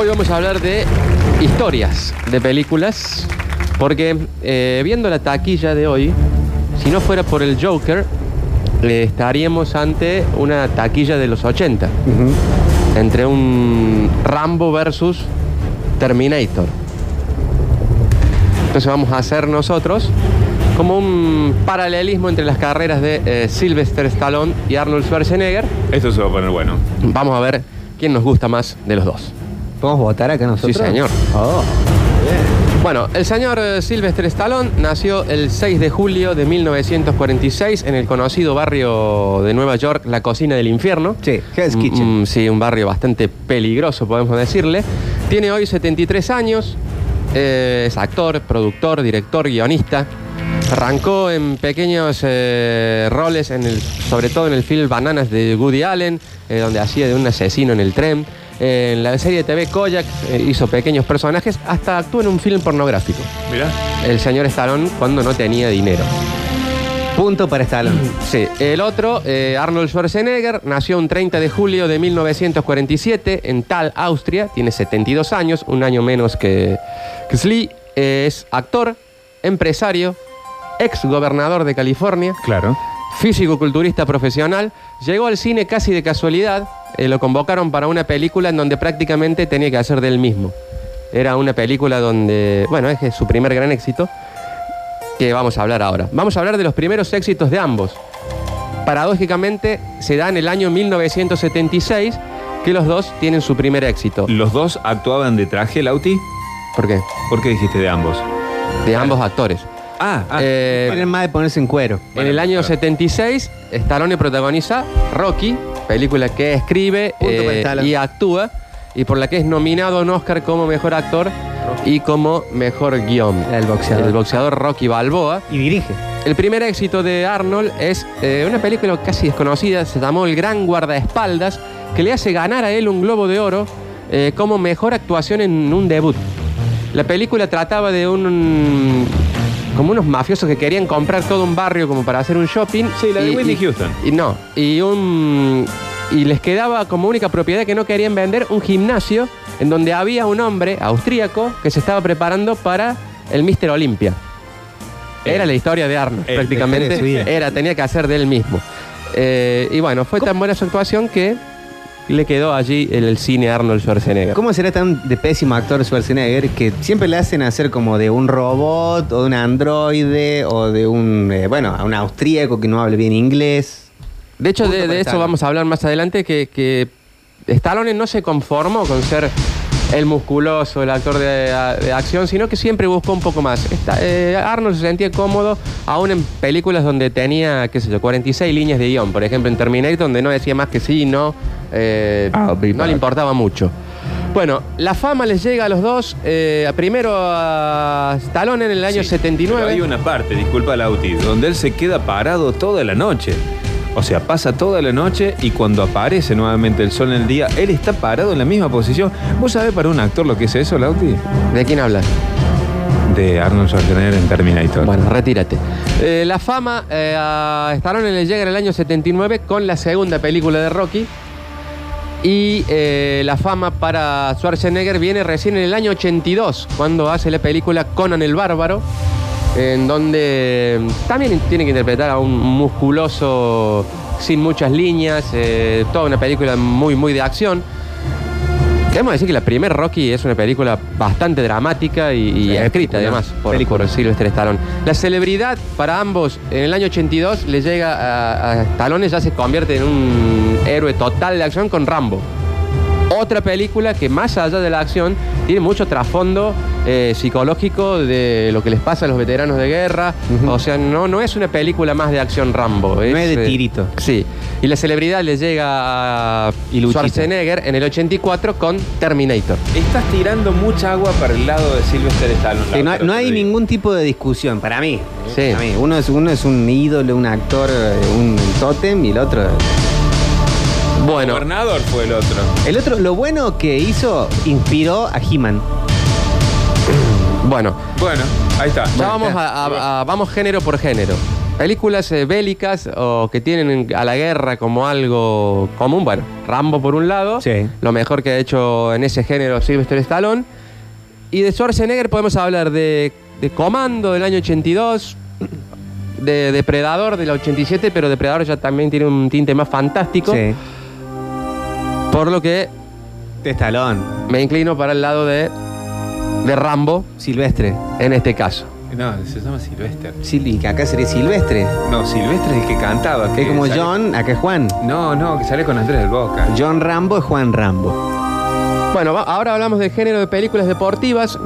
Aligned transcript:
Hoy 0.00 0.06
vamos 0.06 0.30
a 0.30 0.36
hablar 0.36 0.60
de 0.60 0.84
historias 1.40 2.14
de 2.30 2.40
películas, 2.40 3.26
porque 3.80 4.16
eh, 4.42 4.80
viendo 4.84 5.10
la 5.10 5.18
taquilla 5.18 5.74
de 5.74 5.88
hoy, 5.88 6.12
si 6.80 6.88
no 6.88 7.00
fuera 7.00 7.24
por 7.24 7.42
el 7.42 7.58
Joker, 7.60 8.04
eh, 8.84 9.02
estaríamos 9.02 9.74
ante 9.74 10.22
una 10.36 10.68
taquilla 10.68 11.18
de 11.18 11.26
los 11.26 11.44
80, 11.44 11.88
entre 12.94 13.26
un 13.26 14.08
Rambo 14.22 14.70
versus 14.70 15.24
Terminator. 15.98 16.66
Entonces 18.68 18.86
vamos 18.86 19.10
a 19.10 19.18
hacer 19.18 19.48
nosotros 19.48 20.10
como 20.76 20.96
un 20.96 21.56
paralelismo 21.66 22.28
entre 22.28 22.44
las 22.44 22.58
carreras 22.58 23.02
de 23.02 23.20
eh, 23.26 23.48
Sylvester 23.48 24.06
Stallone 24.06 24.52
y 24.68 24.76
Arnold 24.76 25.04
Schwarzenegger. 25.06 25.64
Esto 25.90 26.12
se 26.12 26.20
va 26.20 26.28
a 26.28 26.30
poner 26.30 26.50
bueno. 26.50 26.74
Vamos 27.02 27.34
a 27.34 27.40
ver 27.40 27.64
quién 27.98 28.12
nos 28.12 28.22
gusta 28.22 28.46
más 28.46 28.76
de 28.86 28.94
los 28.94 29.04
dos. 29.04 29.32
¿Podemos 29.80 30.00
votar 30.00 30.30
acá 30.30 30.46
nosotros? 30.46 30.76
Sí, 30.76 30.82
señor. 30.82 31.08
Oh, 31.34 31.62
Bueno, 32.82 33.08
el 33.14 33.24
señor 33.24 33.58
eh, 33.58 33.82
Sylvester 33.82 34.24
Stallone 34.26 34.70
nació 34.78 35.24
el 35.24 35.50
6 35.50 35.80
de 35.80 35.90
julio 35.90 36.34
de 36.34 36.44
1946 36.44 37.84
en 37.84 37.94
el 37.94 38.06
conocido 38.06 38.54
barrio 38.54 39.42
de 39.42 39.54
Nueva 39.54 39.76
York, 39.76 40.02
La 40.06 40.22
Cocina 40.22 40.54
del 40.56 40.68
Infierno. 40.68 41.16
Sí, 41.22 41.40
Hell's 41.56 41.76
Kitchen. 41.76 42.22
Mm, 42.22 42.26
sí, 42.26 42.48
un 42.48 42.58
barrio 42.58 42.86
bastante 42.86 43.28
peligroso, 43.28 44.06
podemos 44.06 44.36
decirle. 44.36 44.82
Tiene 45.28 45.50
hoy 45.50 45.66
73 45.66 46.30
años, 46.30 46.76
eh, 47.34 47.84
es 47.88 47.96
actor, 47.96 48.40
productor, 48.42 49.02
director, 49.02 49.48
guionista. 49.48 50.06
Arrancó 50.72 51.30
en 51.30 51.56
pequeños 51.56 52.20
eh, 52.22 53.08
roles, 53.10 53.50
en 53.50 53.64
el, 53.64 53.80
sobre 53.80 54.28
todo 54.28 54.46
en 54.46 54.52
el 54.52 54.62
film 54.62 54.88
Bananas 54.88 55.30
de 55.30 55.56
Woody 55.56 55.82
Allen, 55.82 56.20
eh, 56.48 56.58
donde 56.58 56.78
hacía 56.78 57.08
de 57.08 57.14
un 57.14 57.26
asesino 57.26 57.72
en 57.72 57.80
el 57.80 57.92
tren. 57.92 58.26
En 58.60 59.02
la 59.04 59.16
serie 59.18 59.38
de 59.38 59.44
TV 59.44 59.66
Koyak 59.68 60.04
eh, 60.30 60.44
hizo 60.48 60.66
pequeños 60.66 61.04
personajes, 61.04 61.58
hasta 61.66 61.98
actuó 61.98 62.20
en 62.22 62.28
un 62.28 62.40
film 62.40 62.60
pornográfico. 62.60 63.20
Mirá. 63.52 63.70
El 64.04 64.18
señor 64.18 64.46
Stallone 64.46 64.88
cuando 64.98 65.22
no 65.22 65.32
tenía 65.34 65.68
dinero. 65.68 66.04
Punto 67.16 67.48
para 67.48 67.64
Stallone. 67.64 67.98
Sí, 68.28 68.46
el 68.60 68.80
otro, 68.80 69.22
eh, 69.24 69.56
Arnold 69.58 69.88
Schwarzenegger, 69.88 70.60
nació 70.64 70.98
un 70.98 71.08
30 71.08 71.40
de 71.40 71.50
julio 71.50 71.88
de 71.88 71.98
1947 71.98 73.40
en 73.50 73.64
Tal, 73.64 73.92
Austria, 73.96 74.48
tiene 74.54 74.70
72 74.70 75.32
años, 75.32 75.64
un 75.66 75.82
año 75.82 76.02
menos 76.02 76.36
que, 76.36 76.76
que 77.30 77.36
Slee, 77.36 77.70
Eh, 77.96 78.26
es 78.28 78.46
actor, 78.52 78.94
empresario, 79.42 80.14
ex 80.78 81.04
gobernador 81.04 81.64
de 81.64 81.74
California, 81.74 82.32
Claro. 82.44 82.76
físico-culturista 83.18 84.06
profesional, 84.06 84.70
llegó 85.04 85.26
al 85.26 85.36
cine 85.36 85.66
casi 85.66 85.92
de 85.92 86.04
casualidad, 86.04 86.68
eh, 86.96 87.08
lo 87.08 87.18
convocaron 87.18 87.70
para 87.70 87.86
una 87.86 88.04
película 88.04 88.48
en 88.48 88.56
donde 88.56 88.76
prácticamente 88.76 89.46
tenía 89.46 89.70
que 89.70 89.76
hacer 89.76 90.00
de 90.00 90.08
él 90.08 90.18
mismo. 90.18 90.52
Era 91.12 91.36
una 91.36 91.52
película 91.52 92.00
donde, 92.00 92.66
bueno, 92.68 92.88
es 92.88 93.14
su 93.14 93.26
primer 93.26 93.54
gran 93.54 93.72
éxito, 93.72 94.08
que 95.18 95.32
vamos 95.32 95.58
a 95.58 95.62
hablar 95.62 95.82
ahora. 95.82 96.08
Vamos 96.12 96.36
a 96.36 96.40
hablar 96.40 96.56
de 96.56 96.64
los 96.64 96.74
primeros 96.74 97.12
éxitos 97.12 97.50
de 97.50 97.58
ambos. 97.58 97.92
Paradójicamente, 98.84 99.80
se 100.00 100.16
da 100.16 100.28
en 100.28 100.36
el 100.36 100.48
año 100.48 100.70
1976 100.70 102.18
que 102.64 102.72
los 102.72 102.86
dos 102.86 103.12
tienen 103.20 103.40
su 103.40 103.56
primer 103.56 103.84
éxito. 103.84 104.26
¿Los 104.28 104.52
dos 104.52 104.78
actuaban 104.82 105.36
de 105.36 105.46
traje, 105.46 105.82
Lauti? 105.82 106.16
¿Por 106.76 106.86
qué? 106.86 107.00
¿Por 107.28 107.42
qué 107.42 107.50
dijiste 107.50 107.78
de 107.78 107.88
ambos? 107.88 108.16
De 108.86 108.94
ambos 108.96 109.20
actores. 109.20 109.60
Ah, 109.98 110.24
ah. 110.30 110.38
Eh, 110.40 110.86
Tienen 110.90 111.08
más 111.08 111.22
de 111.22 111.28
ponerse 111.28 111.58
en 111.58 111.66
cuero. 111.66 111.98
En 112.14 112.26
el 112.26 112.38
año 112.38 112.60
claro. 112.60 112.68
76, 112.68 113.50
Stallone 113.72 114.16
protagoniza 114.16 114.84
Rocky, 115.14 115.56
película 115.88 116.28
que 116.28 116.52
escribe 116.52 117.14
eh, 117.20 117.64
y 117.82 117.94
actúa, 117.94 118.50
y 118.94 119.04
por 119.04 119.18
la 119.18 119.28
que 119.28 119.38
es 119.38 119.44
nominado 119.44 119.98
a 119.98 120.02
un 120.02 120.10
Oscar 120.10 120.42
como 120.42 120.66
mejor 120.66 120.94
actor 120.94 121.30
y 121.84 122.00
como 122.00 122.44
mejor 122.52 123.04
guion. 123.06 123.42
El 123.52 123.64
boxeador. 123.66 124.06
El 124.06 124.12
boxeador 124.12 124.54
Rocky 124.54 124.86
Balboa. 124.86 125.42
Y 125.50 125.58
dirige. 125.58 125.94
El 126.24 126.36
primer 126.36 126.62
éxito 126.62 127.02
de 127.02 127.24
Arnold 127.26 127.72
es 127.80 128.06
eh, 128.22 128.44
una 128.46 128.60
película 128.60 129.00
casi 129.02 129.26
desconocida, 129.28 129.84
se 129.84 129.98
llamó 129.98 130.26
El 130.26 130.36
Gran 130.36 130.66
Guardaespaldas, 130.66 131.58
que 131.96 132.02
le 132.02 132.12
hace 132.12 132.32
ganar 132.32 132.64
a 132.64 132.70
él 132.70 132.88
un 132.88 133.00
Globo 133.00 133.26
de 133.26 133.40
Oro 133.40 133.66
eh, 134.10 134.32
como 134.36 134.58
mejor 134.58 134.94
actuación 134.94 135.40
en 135.40 135.72
un 135.72 135.88
debut. 135.88 136.16
La 136.92 137.04
película 137.04 137.48
trataba 137.48 137.92
de 137.92 138.08
un 138.08 139.06
como 139.78 139.92
unos 139.92 140.04
mafiosos 140.04 140.48
que 140.48 140.56
querían 140.56 140.88
comprar 140.88 141.22
todo 141.22 141.44
un 141.44 141.54
barrio 141.54 141.86
como 141.86 142.04
para 142.04 142.18
hacer 142.18 142.36
un 142.36 142.46
shopping. 142.46 142.86
Sí, 143.00 143.12
la 143.12 143.20
de 143.20 143.30
Whitney 143.30 143.56
Houston. 143.56 143.88
Y 144.04 144.10
no, 144.10 144.36
y 144.56 144.80
un 144.80 145.64
y 146.10 146.24
les 146.24 146.40
quedaba 146.40 146.86
como 146.86 147.08
única 147.08 147.28
propiedad 147.28 147.64
que 147.66 147.74
no 147.74 147.84
querían 147.84 148.14
vender 148.14 148.46
un 148.50 148.60
gimnasio 148.60 149.28
en 149.60 149.68
donde 149.68 149.92
había 149.92 150.26
un 150.26 150.40
hombre 150.40 150.78
austríaco 150.80 151.52
que 151.62 151.70
se 151.70 151.80
estaba 151.80 152.00
preparando 152.00 152.54
para 152.56 152.96
el 153.30 153.42
Mister 153.42 153.70
Olympia. 153.70 154.14
Era 155.24 155.44
la 155.44 155.52
historia 155.52 155.88
de 155.88 155.96
Arnold, 155.96 156.24
Eh, 156.28 156.34
prácticamente. 156.34 157.02
de. 157.02 157.20
Era, 157.36 157.50
tenía 157.50 157.74
que 157.74 157.82
hacer 157.82 158.08
de 158.08 158.16
él 158.16 158.26
mismo. 158.26 158.60
Eh, 159.14 159.68
y 159.70 159.80
bueno, 159.80 160.04
fue 160.04 160.20
tan 160.20 160.38
buena 160.38 160.54
su 160.54 160.64
actuación 160.64 161.08
que 161.08 161.36
le 162.08 162.24
quedó 162.24 162.54
allí 162.54 162.88
en 162.90 163.04
el 163.04 163.18
cine 163.18 163.50
Arnold 163.50 163.82
Schwarzenegger. 163.82 164.32
¿Cómo 164.32 164.54
será 164.54 164.72
tan 164.72 165.06
de 165.06 165.16
pésimo 165.18 165.54
actor 165.54 165.84
Schwarzenegger 165.84 166.48
que 166.50 166.72
siempre 166.80 167.06
le 167.08 167.18
hacen 167.18 167.42
hacer 167.42 167.68
como 167.70 167.98
de 167.98 168.08
un 168.08 168.28
robot 168.28 169.12
o 169.12 169.20
de 169.22 169.26
un 169.26 169.34
androide 169.34 170.46
o 170.46 170.72
de 170.72 170.86
un, 170.86 171.30
eh, 171.32 171.48
bueno, 171.48 171.74
a 171.76 171.84
un 171.84 171.92
austríaco 171.92 172.58
que 172.60 172.68
no 172.68 172.80
hable 172.80 172.96
bien 172.96 173.12
inglés? 173.12 173.87
De 174.38 174.50
hecho, 174.50 174.68
de, 174.68 175.00
eso 175.00 175.18
vamos 175.18 175.42
a 175.42 175.48
hablar 175.48 175.64
más 175.64 175.84
adelante, 175.84 176.24
que, 176.24 176.48
que 176.52 176.88
Stallone 177.46 177.94
no 177.94 178.06
se 178.06 178.22
conformó 178.22 178.84
con 178.84 179.02
ser 179.02 179.28
el 179.94 180.04
musculoso, 180.04 180.82
el 180.82 180.90
actor 180.90 181.18
de, 181.18 181.26
de 181.82 181.92
acción, 181.92 182.28
sino 182.28 182.46
que 182.48 182.56
siempre 182.56 182.86
buscó 182.86 183.12
un 183.14 183.20
poco 183.20 183.40
más. 183.40 183.72
Esta- 183.72 183.96
eh, 184.00 184.36
Arnold 184.36 184.76
se 184.76 184.82
sentía 184.82 185.10
cómodo 185.10 185.56
aún 185.86 186.10
en 186.10 186.22
películas 186.40 186.84
donde 186.84 187.08
tenía, 187.10 187.68
qué 187.68 187.80
sé 187.80 187.90
yo, 187.90 188.00
46 188.00 188.54
líneas 188.54 188.78
de 188.78 188.88
guion. 188.88 189.12
Por 189.12 189.24
ejemplo, 189.24 189.48
en 189.50 189.56
Terminator, 189.56 189.96
donde 189.98 190.20
no 190.20 190.28
decía 190.30 190.54
más 190.54 190.68
que 190.68 190.78
sí, 190.78 191.06
no, 191.06 191.34
eh, 191.72 192.30
be 192.60 192.74
no 192.74 192.84
le 192.86 192.92
importaba 192.92 193.32
mucho. 193.32 193.70
Bueno, 194.34 194.62
la 194.76 194.92
fama 194.92 195.24
les 195.24 195.42
llega 195.42 195.64
a 195.64 195.68
los 195.70 195.80
dos, 195.80 196.14
eh, 196.22 196.70
primero 196.76 197.10
a 197.14 198.18
Stallone 198.26 198.66
en 198.66 198.70
el 198.72 198.84
año 198.84 199.02
Sí, 199.02 199.08
79. 199.08 199.62
pero 199.62 199.74
hay 199.74 199.80
una 199.80 199.96
parte, 199.98 200.34
disculpa 200.34 200.76
Lauti, 200.76 201.14
donde 201.14 201.46
él 201.48 201.54
se 201.54 201.70
queda 201.72 201.98
parado 202.00 202.52
toda 202.52 202.84
la 202.84 202.94
noche. 202.94 203.32
O 203.94 204.02
sea, 204.02 204.20
pasa 204.20 204.52
toda 204.52 204.80
la 204.82 204.92
noche 204.92 205.34
y 205.42 205.50
cuando 205.50 205.82
aparece 205.82 206.34
nuevamente 206.34 206.82
el 206.82 206.92
sol 206.92 207.12
en 207.12 207.22
el 207.22 207.26
día, 207.26 207.48
él 207.56 207.70
está 207.70 207.92
parado 207.92 208.32
en 208.32 208.38
la 208.38 208.44
misma 208.44 208.68
posición. 208.68 209.10
¿Vos 209.40 209.52
sabés 209.52 209.72
para 209.72 209.88
un 209.88 209.98
actor 209.98 210.26
lo 210.26 210.36
que 210.36 210.44
es 210.44 210.54
eso, 210.54 210.78
Lauti? 210.78 211.14
¿De 211.54 211.64
quién 211.64 211.80
hablas? 211.80 212.04
De 213.16 213.40
Arnold 213.40 213.68
Schwarzenegger 213.68 214.14
en 214.14 214.28
Terminator. 214.28 214.84
Bueno, 214.84 215.08
retírate. 215.08 215.56
Eh, 216.00 216.22
la 216.26 216.38
fama 216.38 216.84
eh, 216.88 217.16
a 217.18 217.72
Stallone 217.76 218.12
le 218.12 218.26
llega 218.26 218.42
en 218.42 218.48
el 218.48 218.56
año 218.56 218.72
79 218.72 219.40
con 219.40 219.66
la 219.66 219.76
segunda 219.76 220.20
película 220.20 220.60
de 220.60 220.68
Rocky. 220.68 221.06
Y 222.22 222.64
eh, 222.68 223.22
la 223.24 223.36
fama 223.36 223.70
para 223.70 224.34
Schwarzenegger 224.36 224.98
viene 224.98 225.22
recién 225.22 225.56
en 225.56 225.62
el 225.64 225.74
año 225.74 225.92
82, 225.92 226.68
cuando 226.76 227.10
hace 227.10 227.30
la 227.30 227.38
película 227.38 227.84
Conan 227.84 228.22
el 228.22 228.34
Bárbaro, 228.34 228.82
en 229.56 229.86
donde 229.86 230.80
también 231.06 231.40
tiene 231.48 231.64
que 231.64 231.70
interpretar 231.70 232.10
a 232.10 232.18
un 232.18 232.38
musculoso 232.38 233.84
sin 234.20 234.40
muchas 234.40 234.70
líneas, 234.70 235.30
eh, 235.32 235.84
toda 235.92 236.06
una 236.06 236.18
película 236.18 236.56
muy, 236.56 236.94
muy 236.94 237.12
de 237.12 237.20
acción. 237.20 237.62
Debemos 238.90 239.12
decir 239.12 239.26
que 239.26 239.32
la 239.32 239.42
primer 239.42 239.72
Rocky 239.72 240.12
es 240.12 240.24
una 240.24 240.34
película 240.34 240.78
bastante 240.96 241.42
dramática 241.42 242.12
y, 242.12 242.56
escrita 242.56 242.96
además 242.96 243.32
por, 243.42 243.64
por 243.66 243.88
Sylvester 243.88 244.26
Stallone. 244.28 244.58
La 244.84 244.94
celebridad 244.94 245.56
para 245.76 246.00
ambos 246.00 246.40
en 246.50 246.64
el 246.64 246.74
año 246.74 246.86
82 246.86 247.46
le 247.46 247.60
llega 247.60 247.94
a, 247.94 248.52
a 248.52 248.62
Stallone, 248.62 249.08
ya 249.08 249.20
se 249.20 249.30
convierte 249.30 249.76
en 249.76 249.84
un 249.84 250.58
héroe 250.66 250.94
total 250.94 251.38
de 251.38 251.44
acción 251.44 251.68
con 251.68 251.86
Rambo. 251.86 252.20
Otra 253.16 253.40
película 253.40 253.94
que 253.94 254.08
más 254.08 254.36
allá 254.36 254.58
de 254.58 254.70
la 254.70 254.80
acción 254.80 255.16
tiene 255.46 255.60
mucho 255.60 255.86
trasfondo 255.86 256.54
eh, 256.86 257.12
psicológico 257.14 257.98
de 257.98 258.50
lo 258.52 258.62
que 258.62 258.70
les 258.70 258.80
pasa 258.80 259.04
a 259.04 259.08
los 259.08 259.18
veteranos 259.18 259.58
de 259.58 259.68
guerra. 259.68 260.14
O 260.46 260.58
sea, 260.58 260.78
no, 260.78 261.08
no 261.08 261.20
es 261.20 261.36
una 261.36 261.48
película 261.48 261.94
más 261.94 262.10
de 262.10 262.20
acción 262.20 262.52
Rambo. 262.52 262.96
No 262.96 263.02
es 263.02 263.36
de 263.36 263.44
eh, 263.44 263.46
tirito. 263.46 263.86
Sí. 263.98 264.24
Y 264.62 264.66
la 264.66 264.76
celebridad 264.76 265.22
le 265.22 265.36
llega 265.36 266.48
a 266.48 266.52
Y. 266.72 266.80
Schwarzenegger 266.88 267.62
en 267.64 267.74
el 267.74 267.82
84 267.84 268.58
con 268.58 268.78
Terminator. 268.98 269.56
Estás 269.74 270.04
tirando 270.10 270.52
mucha 270.52 270.92
agua 270.92 271.12
para 271.20 271.34
el 271.34 271.46
lado 271.46 271.76
de 271.76 271.82
Sylvester 271.82 272.30
Stallone. 272.32 272.70
Que 272.72 272.82
no, 272.82 272.98
no 272.98 273.12
hay 273.12 273.30
ningún 273.30 273.66
tipo 273.66 273.92
de 273.92 274.04
discusión, 274.04 274.60
para 274.60 274.80
mí. 274.80 275.00
Sí. 275.34 275.52
Para 275.52 275.64
mí. 275.64 275.74
Uno, 275.78 275.96
es, 275.98 276.08
uno 276.08 276.30
es 276.30 276.44
un 276.44 276.68
ídolo, 276.68 277.16
un 277.16 277.26
actor, 277.26 277.68
eh, 277.70 277.94
un 278.16 278.36
tótem 278.58 279.04
y 279.04 279.10
el 279.10 279.18
otro... 279.18 279.42
Bueno, 281.06 281.34
Gobernador 281.34 281.80
fue 281.82 282.04
el 282.04 282.12
otro. 282.12 282.36
El 282.66 282.76
otro, 282.76 282.98
lo 282.98 283.14
bueno 283.14 283.56
que 283.56 283.78
hizo, 283.78 284.28
inspiró 284.44 285.06
a 285.06 285.18
He-Man. 285.18 285.60
Bueno. 287.48 287.74
Bueno, 287.98 288.22
ahí 288.60 288.68
está. 288.68 288.84
Ya 288.96 289.08
vamos, 289.08 289.34
a, 289.34 289.48
a- 289.66 290.00
a- 290.00 290.04
vamos 290.04 290.30
género 290.30 290.60
por 290.60 290.78
género. 290.78 291.14
películas 291.58 292.10
eh, 292.12 292.24
bélicas 292.24 292.88
o 292.96 293.28
que 293.32 293.40
tienen 293.40 293.92
a 293.94 294.04
la 294.04 294.14
guerra 294.16 294.56
como 294.58 294.86
algo 294.86 295.68
común. 295.76 296.04
Bueno, 296.04 296.22
Rambo 296.46 296.80
por 296.80 296.94
un 296.94 297.08
lado, 297.08 297.40
Sí. 297.40 297.68
lo 297.80 297.90
mejor 297.92 298.22
que 298.22 298.30
ha 298.30 298.38
hecho 298.38 298.94
en 298.94 299.02
ese 299.04 299.24
género 299.24 299.60
Sylvester 299.60 299.98
Stallone. 299.98 300.44
Y 301.30 301.42
de 301.42 301.50
Schwarzenegger 301.52 302.08
podemos 302.10 302.36
hablar 302.36 302.70
de, 302.70 303.12
de 303.40 303.50
Comando 303.50 304.12
del 304.12 304.22
año 304.22 304.38
82, 304.38 305.16
de 306.22 306.52
Depredador 306.52 307.16
del 307.16 307.30
87, 307.30 307.90
pero 307.90 308.08
Depredador 308.08 308.44
ya 308.44 308.56
también 308.56 308.88
tiene 308.90 309.06
un 309.06 309.28
tinte 309.28 309.54
más 309.54 309.68
fantástico. 309.68 310.32
Sí. 310.32 310.54
Por 312.12 312.30
lo 312.30 312.40
que 312.40 312.68
De 313.42 313.50
Stallone. 313.50 314.00
me 314.30 314.40
inclino 314.40 314.76
para 314.76 314.92
el 314.92 315.02
lado 315.02 315.26
de, 315.26 315.50
de 316.46 316.56
Rambo 316.56 317.04
Silvestre. 317.16 317.74
en 317.98 318.12
este 318.12 318.34
caso. 318.34 318.64
No, 318.96 319.12
se 319.26 319.40
llama 319.40 319.58
Silvestre. 319.60 320.12
Sil- 320.24 320.46
y 320.46 320.58
que 320.58 320.66
acá 320.66 320.86
sería 320.86 321.06
Silvestre. 321.06 321.66
No, 321.90 322.06
Silvestre 322.06 322.56
es 322.56 322.62
el 322.62 322.68
que 322.68 322.76
cantaba. 322.80 323.32
Que 323.34 323.42
es 323.42 323.48
como 323.48 323.66
sale- 323.66 323.80
John, 323.80 324.14
acá 324.14 324.32
es 324.32 324.38
Juan. 324.38 324.66
No, 324.84 325.14
no, 325.14 325.38
que 325.38 325.44
sale 325.44 325.64
con 325.64 325.76
Andrés 325.76 325.98
del 326.00 326.08
Boca. 326.08 326.48
John 326.58 326.80
Rambo 326.80 327.18
es 327.18 327.24
Juan 327.24 327.52
Rambo. 327.52 327.90
Bueno, 328.94 329.12
va- 329.12 329.22
ahora 329.24 329.52
hablamos 329.54 329.78
del 329.78 329.90
género 329.90 330.18
de 330.20 330.26
películas 330.26 330.66
deportivas. 330.66 331.38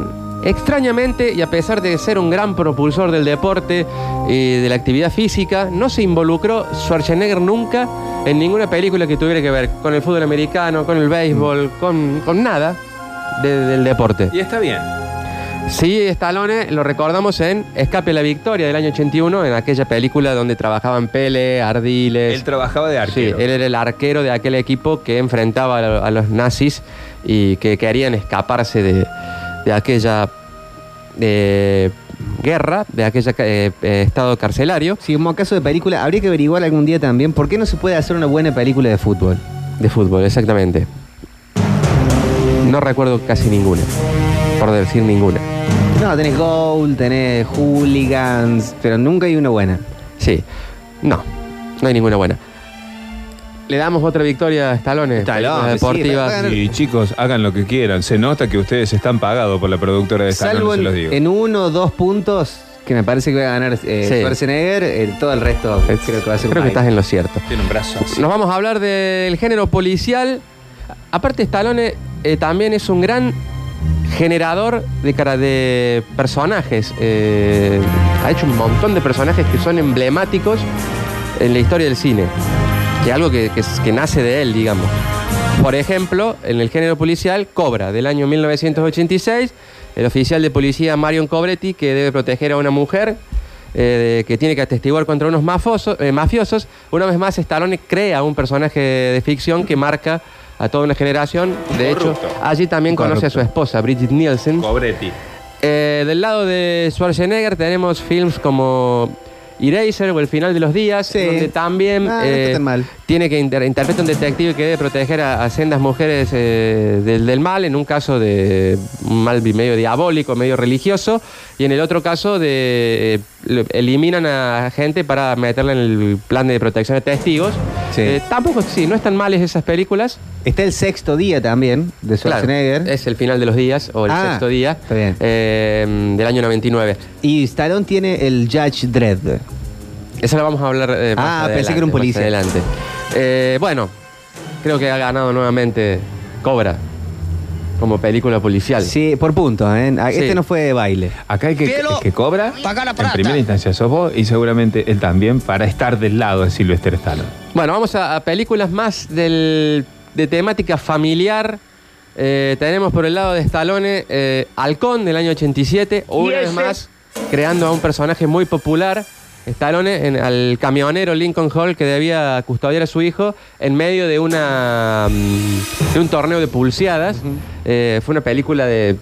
Extrañamente, 0.45 1.33
y 1.33 1.41
a 1.41 1.49
pesar 1.51 1.81
de 1.83 1.97
ser 1.99 2.19
un 2.19 2.29
gran 2.31 2.55
propulsor 2.57 3.11
del 3.11 3.25
deporte 3.25 3.87
y 4.29 4.61
de 4.61 4.69
la 4.69 4.75
actividad 4.75 5.11
física, 5.13 5.69
no 5.71 5.89
se 5.89 6.03
involucró 6.03 6.67
Schwarzenegger 6.75 7.41
nunca 7.41 7.89
en 8.25 8.39
ninguna 8.39 8.69
película 8.69 9.07
que 9.07 9.17
tuviera 9.17 9.41
que 9.41 9.51
ver 9.51 9.71
con 9.83 9.95
el 9.95 10.03
fútbol 10.03 10.23
americano, 10.25 10.85
con 10.85 10.97
el 10.97 11.09
béisbol, 11.09 11.71
con, 11.81 12.23
con 12.25 12.43
nada 12.43 12.75
de- 13.43 13.67
del 13.67 13.85
deporte. 13.85 14.29
Y 14.33 14.41
está 14.41 14.59
bien. 14.61 14.79
Sí, 15.69 16.01
Stallone 16.09 16.71
lo 16.73 16.83
recordamos 16.83 17.41
en 17.41 17.65
Escape 17.77 18.11
a 18.11 18.15
la 18.15 18.23
Victoria 18.23 18.67
del 18.67 18.75
año 18.75 18.89
81, 18.89 19.45
en 19.47 19.53
aquella 19.53 19.85
película 19.85 20.35
donde 20.35 20.57
trabajaban 20.57 21.07
Pele, 21.07 21.63
Ardiles. 21.63 22.35
Él 22.35 22.43
trabajaba 22.43 22.89
de 22.89 22.97
Sí, 22.97 23.01
arquero. 23.03 23.39
él 23.39 23.51
era 23.51 23.67
el 23.67 23.75
arquero 23.77 24.23
de 24.25 24.33
aquel 24.33 24.57
equipo 24.57 25.03
que 25.05 25.19
enfrentaba 25.19 25.79
a, 25.79 26.07
a 26.07 26.11
los 26.11 26.29
nazis 26.31 26.83
y 27.25 27.57
que 27.59 27.79
querían 27.79 28.13
escaparse 28.15 28.83
de, 28.83 29.07
de 29.65 29.73
aquella 29.73 30.29
eh, 31.21 31.91
guerra, 32.43 32.85
de 32.93 33.05
aquel 33.05 33.23
estado 33.83 34.37
carcelario 34.37 34.99
Si 35.01 35.15
como 35.15 35.35
caso 35.35 35.55
de 35.55 35.61
película, 35.61 36.03
habría 36.03 36.21
que 36.21 36.27
averiguar 36.29 36.63
algún 36.65 36.87
día 36.87 36.99
también 36.99 37.33
por 37.33 37.49
qué 37.49 37.57
no 37.57 37.67
se 37.67 37.77
puede 37.77 37.95
hacer 37.97 38.17
una 38.17 38.27
buena 38.27 38.53
película 38.55 38.89
de 38.89 38.99
fútbol. 38.99 39.39
de 39.79 39.89
fútbol, 39.89 40.25
exactamente. 40.25 40.87
No 42.73 42.81
recuerdo 42.81 43.21
casi 43.27 43.51
ninguna, 43.51 43.83
por 44.59 44.71
decir 44.71 45.03
ninguna. 45.03 45.39
No, 46.01 46.17
tenés 46.17 46.39
Goal, 46.39 46.97
tenés 46.97 47.47
Hooligans, 47.49 48.75
pero 48.81 48.97
nunca 48.97 49.27
hay 49.27 49.37
una 49.37 49.51
buena. 49.51 49.79
Sí, 50.17 50.43
no, 51.03 51.23
no 51.83 51.87
hay 51.89 51.93
ninguna 51.93 52.17
buena. 52.17 52.39
Le 53.69 53.77
damos 53.77 54.03
otra 54.03 54.23
victoria 54.23 54.71
a 54.71 54.75
Stallone. 54.77 55.19
Stallone, 55.19 55.77
películas 55.79 55.81
sí, 55.81 55.87
deportivas. 56.39 56.53
Y 56.53 56.69
chicos, 56.71 57.15
hagan 57.19 57.43
lo 57.43 57.53
que 57.53 57.67
quieran. 57.67 58.03
Se 58.03 58.17
nota 58.17 58.49
que 58.49 58.57
ustedes 58.57 58.91
están 58.95 59.19
pagados 59.19 59.61
por 59.61 59.69
la 59.69 59.77
productora 59.77 60.25
de 60.25 60.31
Stallone, 60.31 60.59
Salvo 60.59 60.73
se 60.73 60.79
en, 60.79 60.85
los 60.85 60.95
digo. 60.95 61.13
en 61.13 61.29
uno 61.29 61.65
o 61.65 61.71
dos 61.71 61.93
puntos 61.93 62.57
que 62.87 62.95
me 62.95 63.05
parece 63.05 63.33
que 63.33 63.37
va 63.43 63.49
a 63.55 63.59
ganar 63.59 63.79
eh, 63.85 64.07
Sí. 64.09 64.15
Schwarzenegger, 64.17 64.83
eh, 64.83 65.15
todo 65.21 65.35
el 65.35 65.43
resto 65.43 65.77
Es- 65.91 66.01
creo 66.07 66.25
que 66.25 66.31
va 66.31 66.37
a 66.37 66.39
ser 66.39 66.49
creo 66.49 66.63
un 66.63 66.69
que 66.69 66.73
estás 66.73 66.87
en 66.87 66.97
lo 66.97 67.03
cierto. 67.03 67.39
Tiene 67.49 67.65
un 67.65 67.69
brazo 67.69 67.99
así. 68.03 68.19
Nos 68.19 68.31
vamos 68.31 68.49
a 68.49 68.55
hablar 68.55 68.81
del 68.81 69.37
género 69.37 69.67
policial. 69.67 70.41
Aparte, 71.11 71.43
Stallone 71.43 71.95
eh, 72.25 72.37
también 72.37 72.73
es 72.73 72.89
un 72.89 73.01
gran 73.01 73.33
generador 74.17 74.85
de, 75.03 75.15
cara 75.15 75.37
de 75.37 76.03
personajes. 76.17 76.95
Eh, 77.01 77.81
ha 78.25 78.31
hecho 78.31 78.47
un 78.47 78.57
montón 78.57 78.95
de 78.95 79.01
personajes 79.01 79.47
que 79.47 79.59
son 79.59 79.79
emblemáticos 79.79 80.61
en 81.41 81.53
la 81.53 81.59
historia 81.59 81.87
del 81.87 81.97
cine. 81.97 82.25
Que 83.05 83.13
algo 83.13 83.31
que, 83.31 83.51
nace 83.93 84.23
de 84.23 84.43
él, 84.43 84.53
digamos. 84.53 84.87
Por 85.63 85.75
ejemplo, 85.75 86.37
en 86.45 86.61
el 86.61 86.71
género 86.71 86.97
policial, 86.97 87.49
Cobra, 87.53 87.93
del 87.93 88.07
año 88.07 88.27
1986, 88.27 89.53
el 89.97 90.07
oficial 90.07 90.41
de 90.43 90.51
policía 90.51 90.97
Marion 90.97 91.27
Cobretti, 91.27 91.75
que 91.75 91.95
debe 91.95 92.13
proteger 92.13 92.53
a 92.53 92.57
una 92.57 92.71
mujer 92.71 93.17
eh, 93.75 94.25
que 94.27 94.39
tiene 94.39 94.55
que 94.55 94.63
atestiguar 94.63 95.07
contra 95.07 95.29
unos 95.29 95.43
mafiosos. 95.43 96.69
Una 96.91 97.07
vez 97.07 97.19
más, 97.19 97.39
Stallone 97.39 97.79
crea 97.79 98.23
un 98.23 98.35
personaje 98.35 98.81
de 98.81 99.21
ficción 99.25 99.65
que 99.65 99.77
marca 99.77 100.23
a 100.63 100.69
toda 100.69 100.85
una 100.85 100.95
generación. 100.95 101.55
De 101.77 101.91
hecho, 101.91 102.15
allí 102.41 102.69
también 102.69 102.95
conoce 102.95 103.27
a 103.27 103.31
su 103.31 103.41
esposa, 103.41 103.81
Bridget 103.81 104.11
Nielsen. 104.13 104.61
Cobretti. 104.61 105.11
Eh, 105.61 106.05
del 106.07 106.21
lado 106.21 106.47
de 106.47 106.89
Schwarzenegger 106.93 107.57
tenemos 107.57 108.01
films 108.01 108.39
como 108.39 109.09
Eraser 109.61 110.11
o 110.11 110.19
El 110.21 110.27
final 110.29 110.55
de 110.55 110.61
los 110.61 110.73
días, 110.73 111.07
Sí. 111.07 111.25
donde 111.25 111.49
también 111.49 112.09
Ah, 112.09 112.21
no 112.21 112.25
está 112.25 112.51
eh, 112.51 112.53
tan 112.55 112.63
mal. 112.63 112.85
tiene 113.07 113.29
que 113.29 113.39
inter- 113.39 113.63
interpreta 113.63 114.01
un 114.03 114.09
detective 114.09 114.55
que 114.55 114.63
debe 114.65 114.79
proteger 114.79 115.21
a, 115.21 115.45
a 115.45 115.51
sendas 115.51 115.79
mujeres 115.81 116.31
eh, 116.33 117.01
del, 117.05 117.27
del 117.27 117.39
mal, 117.41 117.65
en 117.65 117.77
un 117.77 117.85
caso 117.85 118.19
de 118.19 118.77
un 119.09 119.23
mal 119.23 119.41
medio 119.43 119.77
diabólico, 119.77 120.35
medio 120.35 120.57
religioso, 120.57 121.21
y 121.59 121.65
en 121.65 121.73
el 121.73 121.81
otro 121.81 122.03
caso 122.03 122.39
de 122.41 122.49
eh, 123.15 123.19
eliminan 123.71 124.27
a 124.27 124.71
gente 124.75 125.05
para 125.05 125.35
meterla 125.37 125.73
en 125.73 125.79
el 125.79 126.19
plan 126.29 126.47
de 126.49 126.59
protección 126.61 126.97
de 126.97 127.01
testigos. 127.03 127.53
Sí. 127.95 128.01
Eh, 128.03 128.23
tampoco, 128.29 128.63
sí, 128.63 128.87
no 128.87 128.95
están 128.95 129.17
males 129.17 129.41
esas 129.41 129.63
películas. 129.63 130.19
Está 130.45 130.63
el 130.63 130.73
sexto 130.73 131.17
día 131.17 131.41
también, 131.41 131.93
de 132.03 132.17
Claro, 132.19 132.39
Schwarzenegger. 132.41 132.89
es 132.89 133.07
el 133.07 133.17
final 133.17 133.39
de 133.41 133.47
los 133.47 133.55
días 133.57 133.91
o 133.95 134.07
el 134.07 134.13
Ah, 134.13 134.27
sexto 134.31 134.49
día 134.49 134.73
está 134.73 134.95
bien. 134.95 135.17
eh, 135.21 136.15
del 136.17 136.27
año 136.27 136.43
99. 136.43 136.97
Y 137.23 137.45
Stallone 137.45 137.85
tiene 137.85 138.27
el 138.27 138.49
Judge 138.51 138.87
Dredd. 138.89 139.39
Esa 140.21 140.37
la 140.37 140.43
vamos 140.45 140.61
a 140.61 140.69
hablar 140.69 140.91
eh, 140.97 141.15
más 141.17 141.25
Ah, 141.25 141.39
adelante, 141.45 141.55
pensé 141.57 141.73
que 141.73 141.77
era 141.79 141.85
un 141.87 141.91
policía. 141.93 142.23
adelante. 142.23 142.61
Eh, 143.15 143.57
bueno, 143.61 143.89
creo 144.63 144.79
que 144.79 144.91
ha 144.91 144.97
ganado 144.99 145.33
nuevamente 145.33 145.99
Cobra 146.43 146.77
como 147.83 147.99
película 147.99 148.39
policial. 148.39 148.81
Sí, 148.81 149.17
por 149.17 149.35
puntos, 149.35 149.69
¿eh? 149.77 149.93
Ah, 149.99 150.11
Este 150.13 150.29
Sí. 150.29 150.35
no 150.37 150.45
fue 150.45 150.61
de 150.61 150.73
baile. 150.73 151.11
Acá 151.27 151.49
hay 151.49 151.57
que, 151.57 151.67
Cielo, 151.67 151.99
que 152.01 152.13
cobra, 152.13 152.53
paga 152.63 152.85
la 152.85 152.93
en 152.93 152.97
plata. 152.97 153.13
primera 153.15 153.37
instancia 153.37 153.73
sos 153.73 153.91
vos 153.91 154.13
y 154.15 154.25
seguramente 154.25 154.89
él 154.89 155.01
también 155.01 155.41
para 155.41 155.65
estar 155.65 155.99
del 155.99 156.17
lado 156.21 156.45
de 156.45 156.53
Sylvester 156.53 156.95
Stallone. 156.95 157.29
Bueno, 157.55 157.73
vamos 157.73 157.97
a, 157.97 158.15
a 158.15 158.21
películas 158.21 158.71
más 158.71 159.09
del- 159.13 159.85
de 160.15 160.27
temática 160.29 160.77
familiar. 160.79 161.59
Eh, 162.15 162.55
tenemos 162.61 162.93
por 162.93 163.05
el 163.05 163.15
lado 163.15 163.33
de 163.33 163.41
Stallone 163.41 164.05
eh, 164.09 164.47
Halcón 164.55 165.05
del 165.05 165.17
año 165.17 165.31
87, 165.33 166.05
una 166.07 166.37
vez 166.39 166.53
más 166.53 166.89
creando 167.33 167.67
a 167.67 167.73
un 167.73 167.81
personaje 167.81 168.29
muy 168.29 168.45
popular. 168.45 169.05
Stallone, 169.47 170.07
en- 170.07 170.17
al 170.17 170.57
camionero 170.61 171.15
Lincoln 171.15 171.51
Hall 171.55 171.77
que 171.77 171.85
debía 171.85 172.43
custodiar 172.47 172.83
a 172.83 172.87
su 172.87 173.03
hijo 173.03 173.35
en 173.59 173.75
medio 173.75 174.07
de 174.09 174.19
una 174.19 175.09
mm, 175.11 175.93
de 175.95 176.01
un 176.01 176.09
torneo 176.09 176.39
de 176.41 176.49
pulseadas. 176.49 177.19
Eh, 177.65 178.01
fue 178.05 178.13
una 178.13 178.21
película 178.23 178.67
de, 178.67 178.97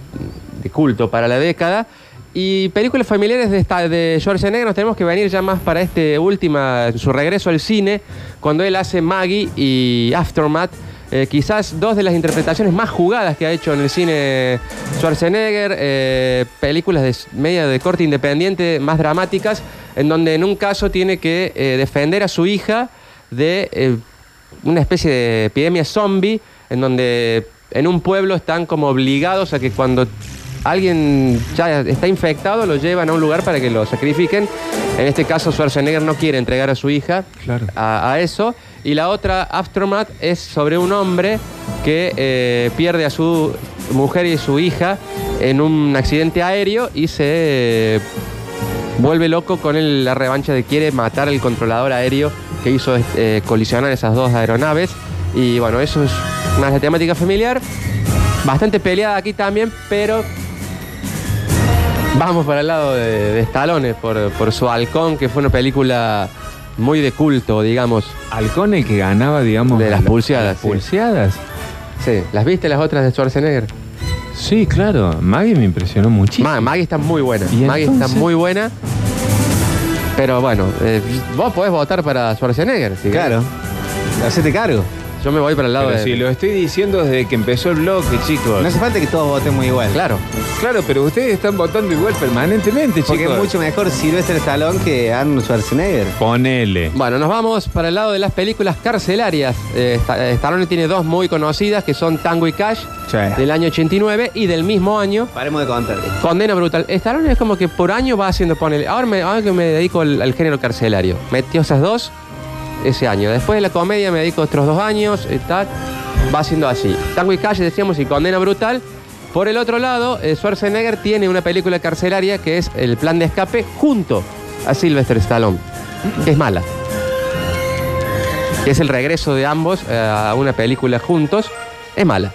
de 0.62 0.70
culto 0.70 1.10
para 1.10 1.28
la 1.28 1.38
década. 1.38 1.86
Y 2.32 2.68
películas 2.68 3.08
familiares 3.08 3.50
de, 3.50 3.58
esta, 3.58 3.88
de 3.88 4.16
Schwarzenegger 4.20 4.64
nos 4.64 4.74
tenemos 4.76 4.96
que 4.96 5.02
venir 5.04 5.28
ya 5.28 5.42
más 5.42 5.58
para 5.58 5.80
este 5.80 6.16
última, 6.18 6.92
su 6.94 7.12
regreso 7.12 7.50
al 7.50 7.58
cine, 7.58 8.00
cuando 8.38 8.62
él 8.62 8.76
hace 8.76 9.02
Maggie 9.02 9.48
y 9.56 10.12
Aftermath. 10.14 10.70
Eh, 11.12 11.26
quizás 11.28 11.80
dos 11.80 11.96
de 11.96 12.04
las 12.04 12.14
interpretaciones 12.14 12.72
más 12.72 12.88
jugadas 12.88 13.36
que 13.36 13.44
ha 13.44 13.50
hecho 13.50 13.72
en 13.72 13.80
el 13.80 13.90
cine 13.90 14.60
Schwarzenegger, 14.98 15.74
eh, 15.76 16.44
películas 16.60 17.02
de 17.02 17.16
media 17.32 17.66
de 17.66 17.80
corte 17.80 18.04
independiente, 18.04 18.78
más 18.78 18.96
dramáticas, 18.96 19.60
en 19.96 20.08
donde 20.08 20.36
en 20.36 20.44
un 20.44 20.54
caso 20.54 20.90
tiene 20.92 21.18
que 21.18 21.52
eh, 21.56 21.76
defender 21.76 22.22
a 22.22 22.28
su 22.28 22.46
hija 22.46 22.90
de 23.30 23.98
una 24.62 24.80
especie 24.80 25.10
de 25.10 25.44
epidemia 25.46 25.84
zombie, 25.84 26.40
en 26.68 26.80
donde 26.80 27.48
en 27.72 27.86
un 27.88 28.00
pueblo 28.00 28.36
están 28.36 28.66
como 28.66 28.86
obligados 28.86 29.52
a 29.52 29.58
que 29.58 29.72
cuando 29.72 30.06
alguien 30.64 31.40
ya 31.56 31.80
está 31.80 32.06
infectado 32.08 32.66
lo 32.66 32.76
llevan 32.76 33.08
a 33.08 33.12
un 33.12 33.20
lugar 33.20 33.42
para 33.42 33.60
que 33.60 33.70
lo 33.70 33.86
sacrifiquen. 33.86 34.48
En 34.98 35.06
este 35.06 35.24
caso 35.24 35.50
Schwarzenegger 35.52 36.02
no 36.02 36.14
quiere 36.14 36.38
entregar 36.38 36.68
a 36.70 36.74
su 36.74 36.90
hija 36.90 37.24
Claro. 37.44 37.66
a, 37.74 38.12
a 38.12 38.20
eso. 38.20 38.54
Y 38.84 38.94
la 38.94 39.08
otra, 39.08 39.42
Aftermath, 39.42 40.08
es 40.20 40.38
sobre 40.38 40.78
un 40.78 40.92
hombre 40.92 41.38
que 41.84 42.12
eh, 42.16 42.70
pierde 42.76 43.04
a 43.04 43.10
su 43.10 43.54
mujer 43.92 44.26
y 44.26 44.38
su 44.38 44.58
hija 44.58 44.98
en 45.40 45.60
un 45.60 45.94
accidente 45.96 46.42
aéreo 46.42 46.90
y 46.94 47.08
se 47.08 47.24
eh, 47.26 48.00
vuelve 48.98 49.28
loco 49.28 49.56
con 49.58 49.76
el- 49.76 50.04
la 50.04 50.14
revancha 50.14 50.52
de 50.52 50.64
quiere 50.64 50.92
matar 50.92 51.28
al 51.28 51.40
controlador 51.40 51.92
aéreo 51.92 52.30
que 52.64 52.70
hizo 52.70 52.96
eh, 53.16 53.42
colisionar 53.46 53.90
esas 53.92 54.14
dos 54.14 54.32
aeronaves. 54.34 54.90
Y 55.34 55.58
bueno, 55.58 55.80
eso 55.80 56.02
es 56.04 56.10
la 56.60 56.78
temática 56.80 57.14
familiar. 57.14 57.60
Bastante 58.44 58.80
peleada 58.80 59.16
aquí 59.16 59.32
también, 59.34 59.70
pero 59.88 60.22
vamos 62.18 62.46
para 62.46 62.60
el 62.60 62.66
lado 62.66 62.94
de, 62.94 63.32
de 63.32 63.40
Stallone 63.40 63.94
por, 63.94 64.30
por 64.32 64.52
su 64.52 64.68
Halcón, 64.68 65.16
que 65.16 65.28
fue 65.28 65.40
una 65.40 65.50
película 65.50 66.28
muy 66.78 67.00
de 67.00 67.12
culto, 67.12 67.62
digamos. 67.62 68.04
Halcón 68.30 68.74
el 68.74 68.84
que 68.84 68.98
ganaba, 68.98 69.40
digamos. 69.42 69.78
De 69.78 69.90
las 69.90 70.02
la- 70.02 70.08
pulseadas, 70.08 70.58
sí. 70.60 70.68
Pulseadas. 70.68 71.34
Sí, 72.04 72.22
¿las 72.32 72.44
viste 72.44 72.68
las 72.68 72.80
otras 72.80 73.04
de 73.04 73.10
Schwarzenegger? 73.10 73.66
Sí, 74.34 74.66
claro. 74.66 75.16
Maggie 75.20 75.54
me 75.54 75.64
impresionó 75.64 76.08
muchísimo. 76.08 76.48
Ma- 76.48 76.60
Maggie 76.60 76.82
está 76.82 76.96
muy 76.98 77.20
buena. 77.20 77.46
¿Y 77.52 77.56
Maggie 77.56 77.84
está 77.86 78.08
muy 78.08 78.34
buena. 78.34 78.70
Pero 80.16 80.40
bueno, 80.40 80.66
eh, 80.82 81.00
vos 81.36 81.52
podés 81.52 81.70
votar 81.70 82.02
para 82.02 82.34
Schwarzenegger. 82.34 82.96
si. 82.96 83.10
Claro. 83.10 83.42
Hacete 84.26 84.52
cargo. 84.52 84.82
Yo 85.24 85.30
me 85.32 85.40
voy 85.40 85.54
para 85.54 85.66
el 85.68 85.74
lado 85.74 85.86
Pero 85.88 85.98
de. 85.98 86.04
si 86.04 86.16
lo 86.16 86.28
estoy 86.30 86.48
diciendo 86.50 87.04
desde 87.04 87.26
que 87.28 87.34
empezó 87.34 87.70
el 87.70 87.76
bloque, 87.80 88.18
chicos. 88.26 88.62
No 88.62 88.68
hace 88.68 88.78
falta 88.78 88.98
que 88.98 89.06
todos 89.06 89.28
votemos 89.28 89.64
igual. 89.66 89.90
Claro. 89.92 90.18
Claro, 90.60 90.82
pero 90.86 91.02
ustedes 91.04 91.34
están 91.34 91.56
votando 91.58 91.92
igual 91.92 92.14
permanentemente, 92.14 93.02
Porque 93.02 93.22
chicos. 93.24 93.36
es 93.36 93.42
mucho 93.44 93.58
mejor 93.58 93.90
Sylvester 93.90 94.36
Stallone 94.36 94.78
que 94.82 95.12
Arnold 95.12 95.42
Schwarzenegger. 95.44 96.06
Ponele. 96.18 96.90
Bueno, 96.94 97.18
nos 97.18 97.28
vamos 97.28 97.68
para 97.68 97.88
el 97.88 97.94
lado 97.96 98.12
de 98.12 98.18
las 98.18 98.32
películas 98.32 98.76
carcelarias. 98.82 99.56
Eh, 99.74 99.98
Sta- 100.02 100.26
eh, 100.28 100.32
Stallone 100.32 100.66
tiene 100.66 100.86
dos 100.86 101.04
muy 101.04 101.28
conocidas 101.28 101.84
que 101.84 101.92
son 101.94 102.18
Tango 102.18 102.46
y 102.46 102.52
Cash 102.52 102.80
Sí. 103.08 103.16
del 103.36 103.50
año 103.50 103.68
89 103.68 104.30
y 104.34 104.46
del 104.46 104.62
mismo 104.64 105.00
año 105.00 105.26
Paremos 105.34 105.60
de 105.60 105.66
contar. 105.66 105.98
Condena 106.22 106.54
Brutal. 106.54 106.84
Stallone 106.88 107.32
es 107.32 107.36
como 107.38 107.56
que 107.58 107.68
por 107.68 107.92
año 107.92 108.16
va 108.16 108.28
haciendo, 108.28 108.56
ponele. 108.56 108.86
Ahora, 108.88 109.06
me, 109.06 109.20
ahora 109.22 109.42
que 109.42 109.52
me 109.52 109.64
dedico 109.64 110.00
al, 110.00 110.22
al 110.22 110.32
género 110.34 110.58
carcelario. 110.60 111.16
Metió 111.30 111.60
esas 111.60 111.80
dos 111.80 112.10
ese 112.84 113.08
año. 113.08 113.30
Después 113.30 113.56
de 113.56 113.60
la 113.60 113.70
comedia 113.70 114.10
me 114.10 114.20
dedico 114.20 114.42
otros 114.42 114.66
dos 114.66 114.80
años. 114.80 115.26
y 115.30 115.38
tal. 115.38 115.66
Va 116.34 116.40
haciendo 116.40 116.68
así. 116.68 116.96
Tango 117.14 117.32
y 117.32 117.38
Cash, 117.38 117.58
decíamos, 117.58 117.98
y 117.98 118.06
Condena 118.06 118.38
Brutal. 118.38 118.82
Por 119.32 119.48
el 119.48 119.56
otro 119.56 119.78
lado, 119.78 120.18
eh, 120.22 120.34
Schwarzenegger 120.34 120.96
tiene 120.96 121.28
una 121.28 121.40
película 121.40 121.78
carcelaria 121.78 122.38
que 122.38 122.58
es 122.58 122.70
El 122.76 122.96
Plan 122.96 123.18
de 123.18 123.26
Escape 123.26 123.64
junto 123.78 124.24
a 124.66 124.74
Sylvester 124.74 125.16
Stallone, 125.18 125.58
que 126.24 126.32
es 126.32 126.36
mala. 126.36 126.62
Que 128.64 128.72
es 128.72 128.80
el 128.80 128.88
regreso 128.88 129.34
de 129.34 129.46
ambos 129.46 129.80
eh, 129.88 129.96
a 129.96 130.34
una 130.34 130.52
película 130.52 130.98
juntos. 130.98 131.50
Es 131.96 132.04
mala. 132.04 132.32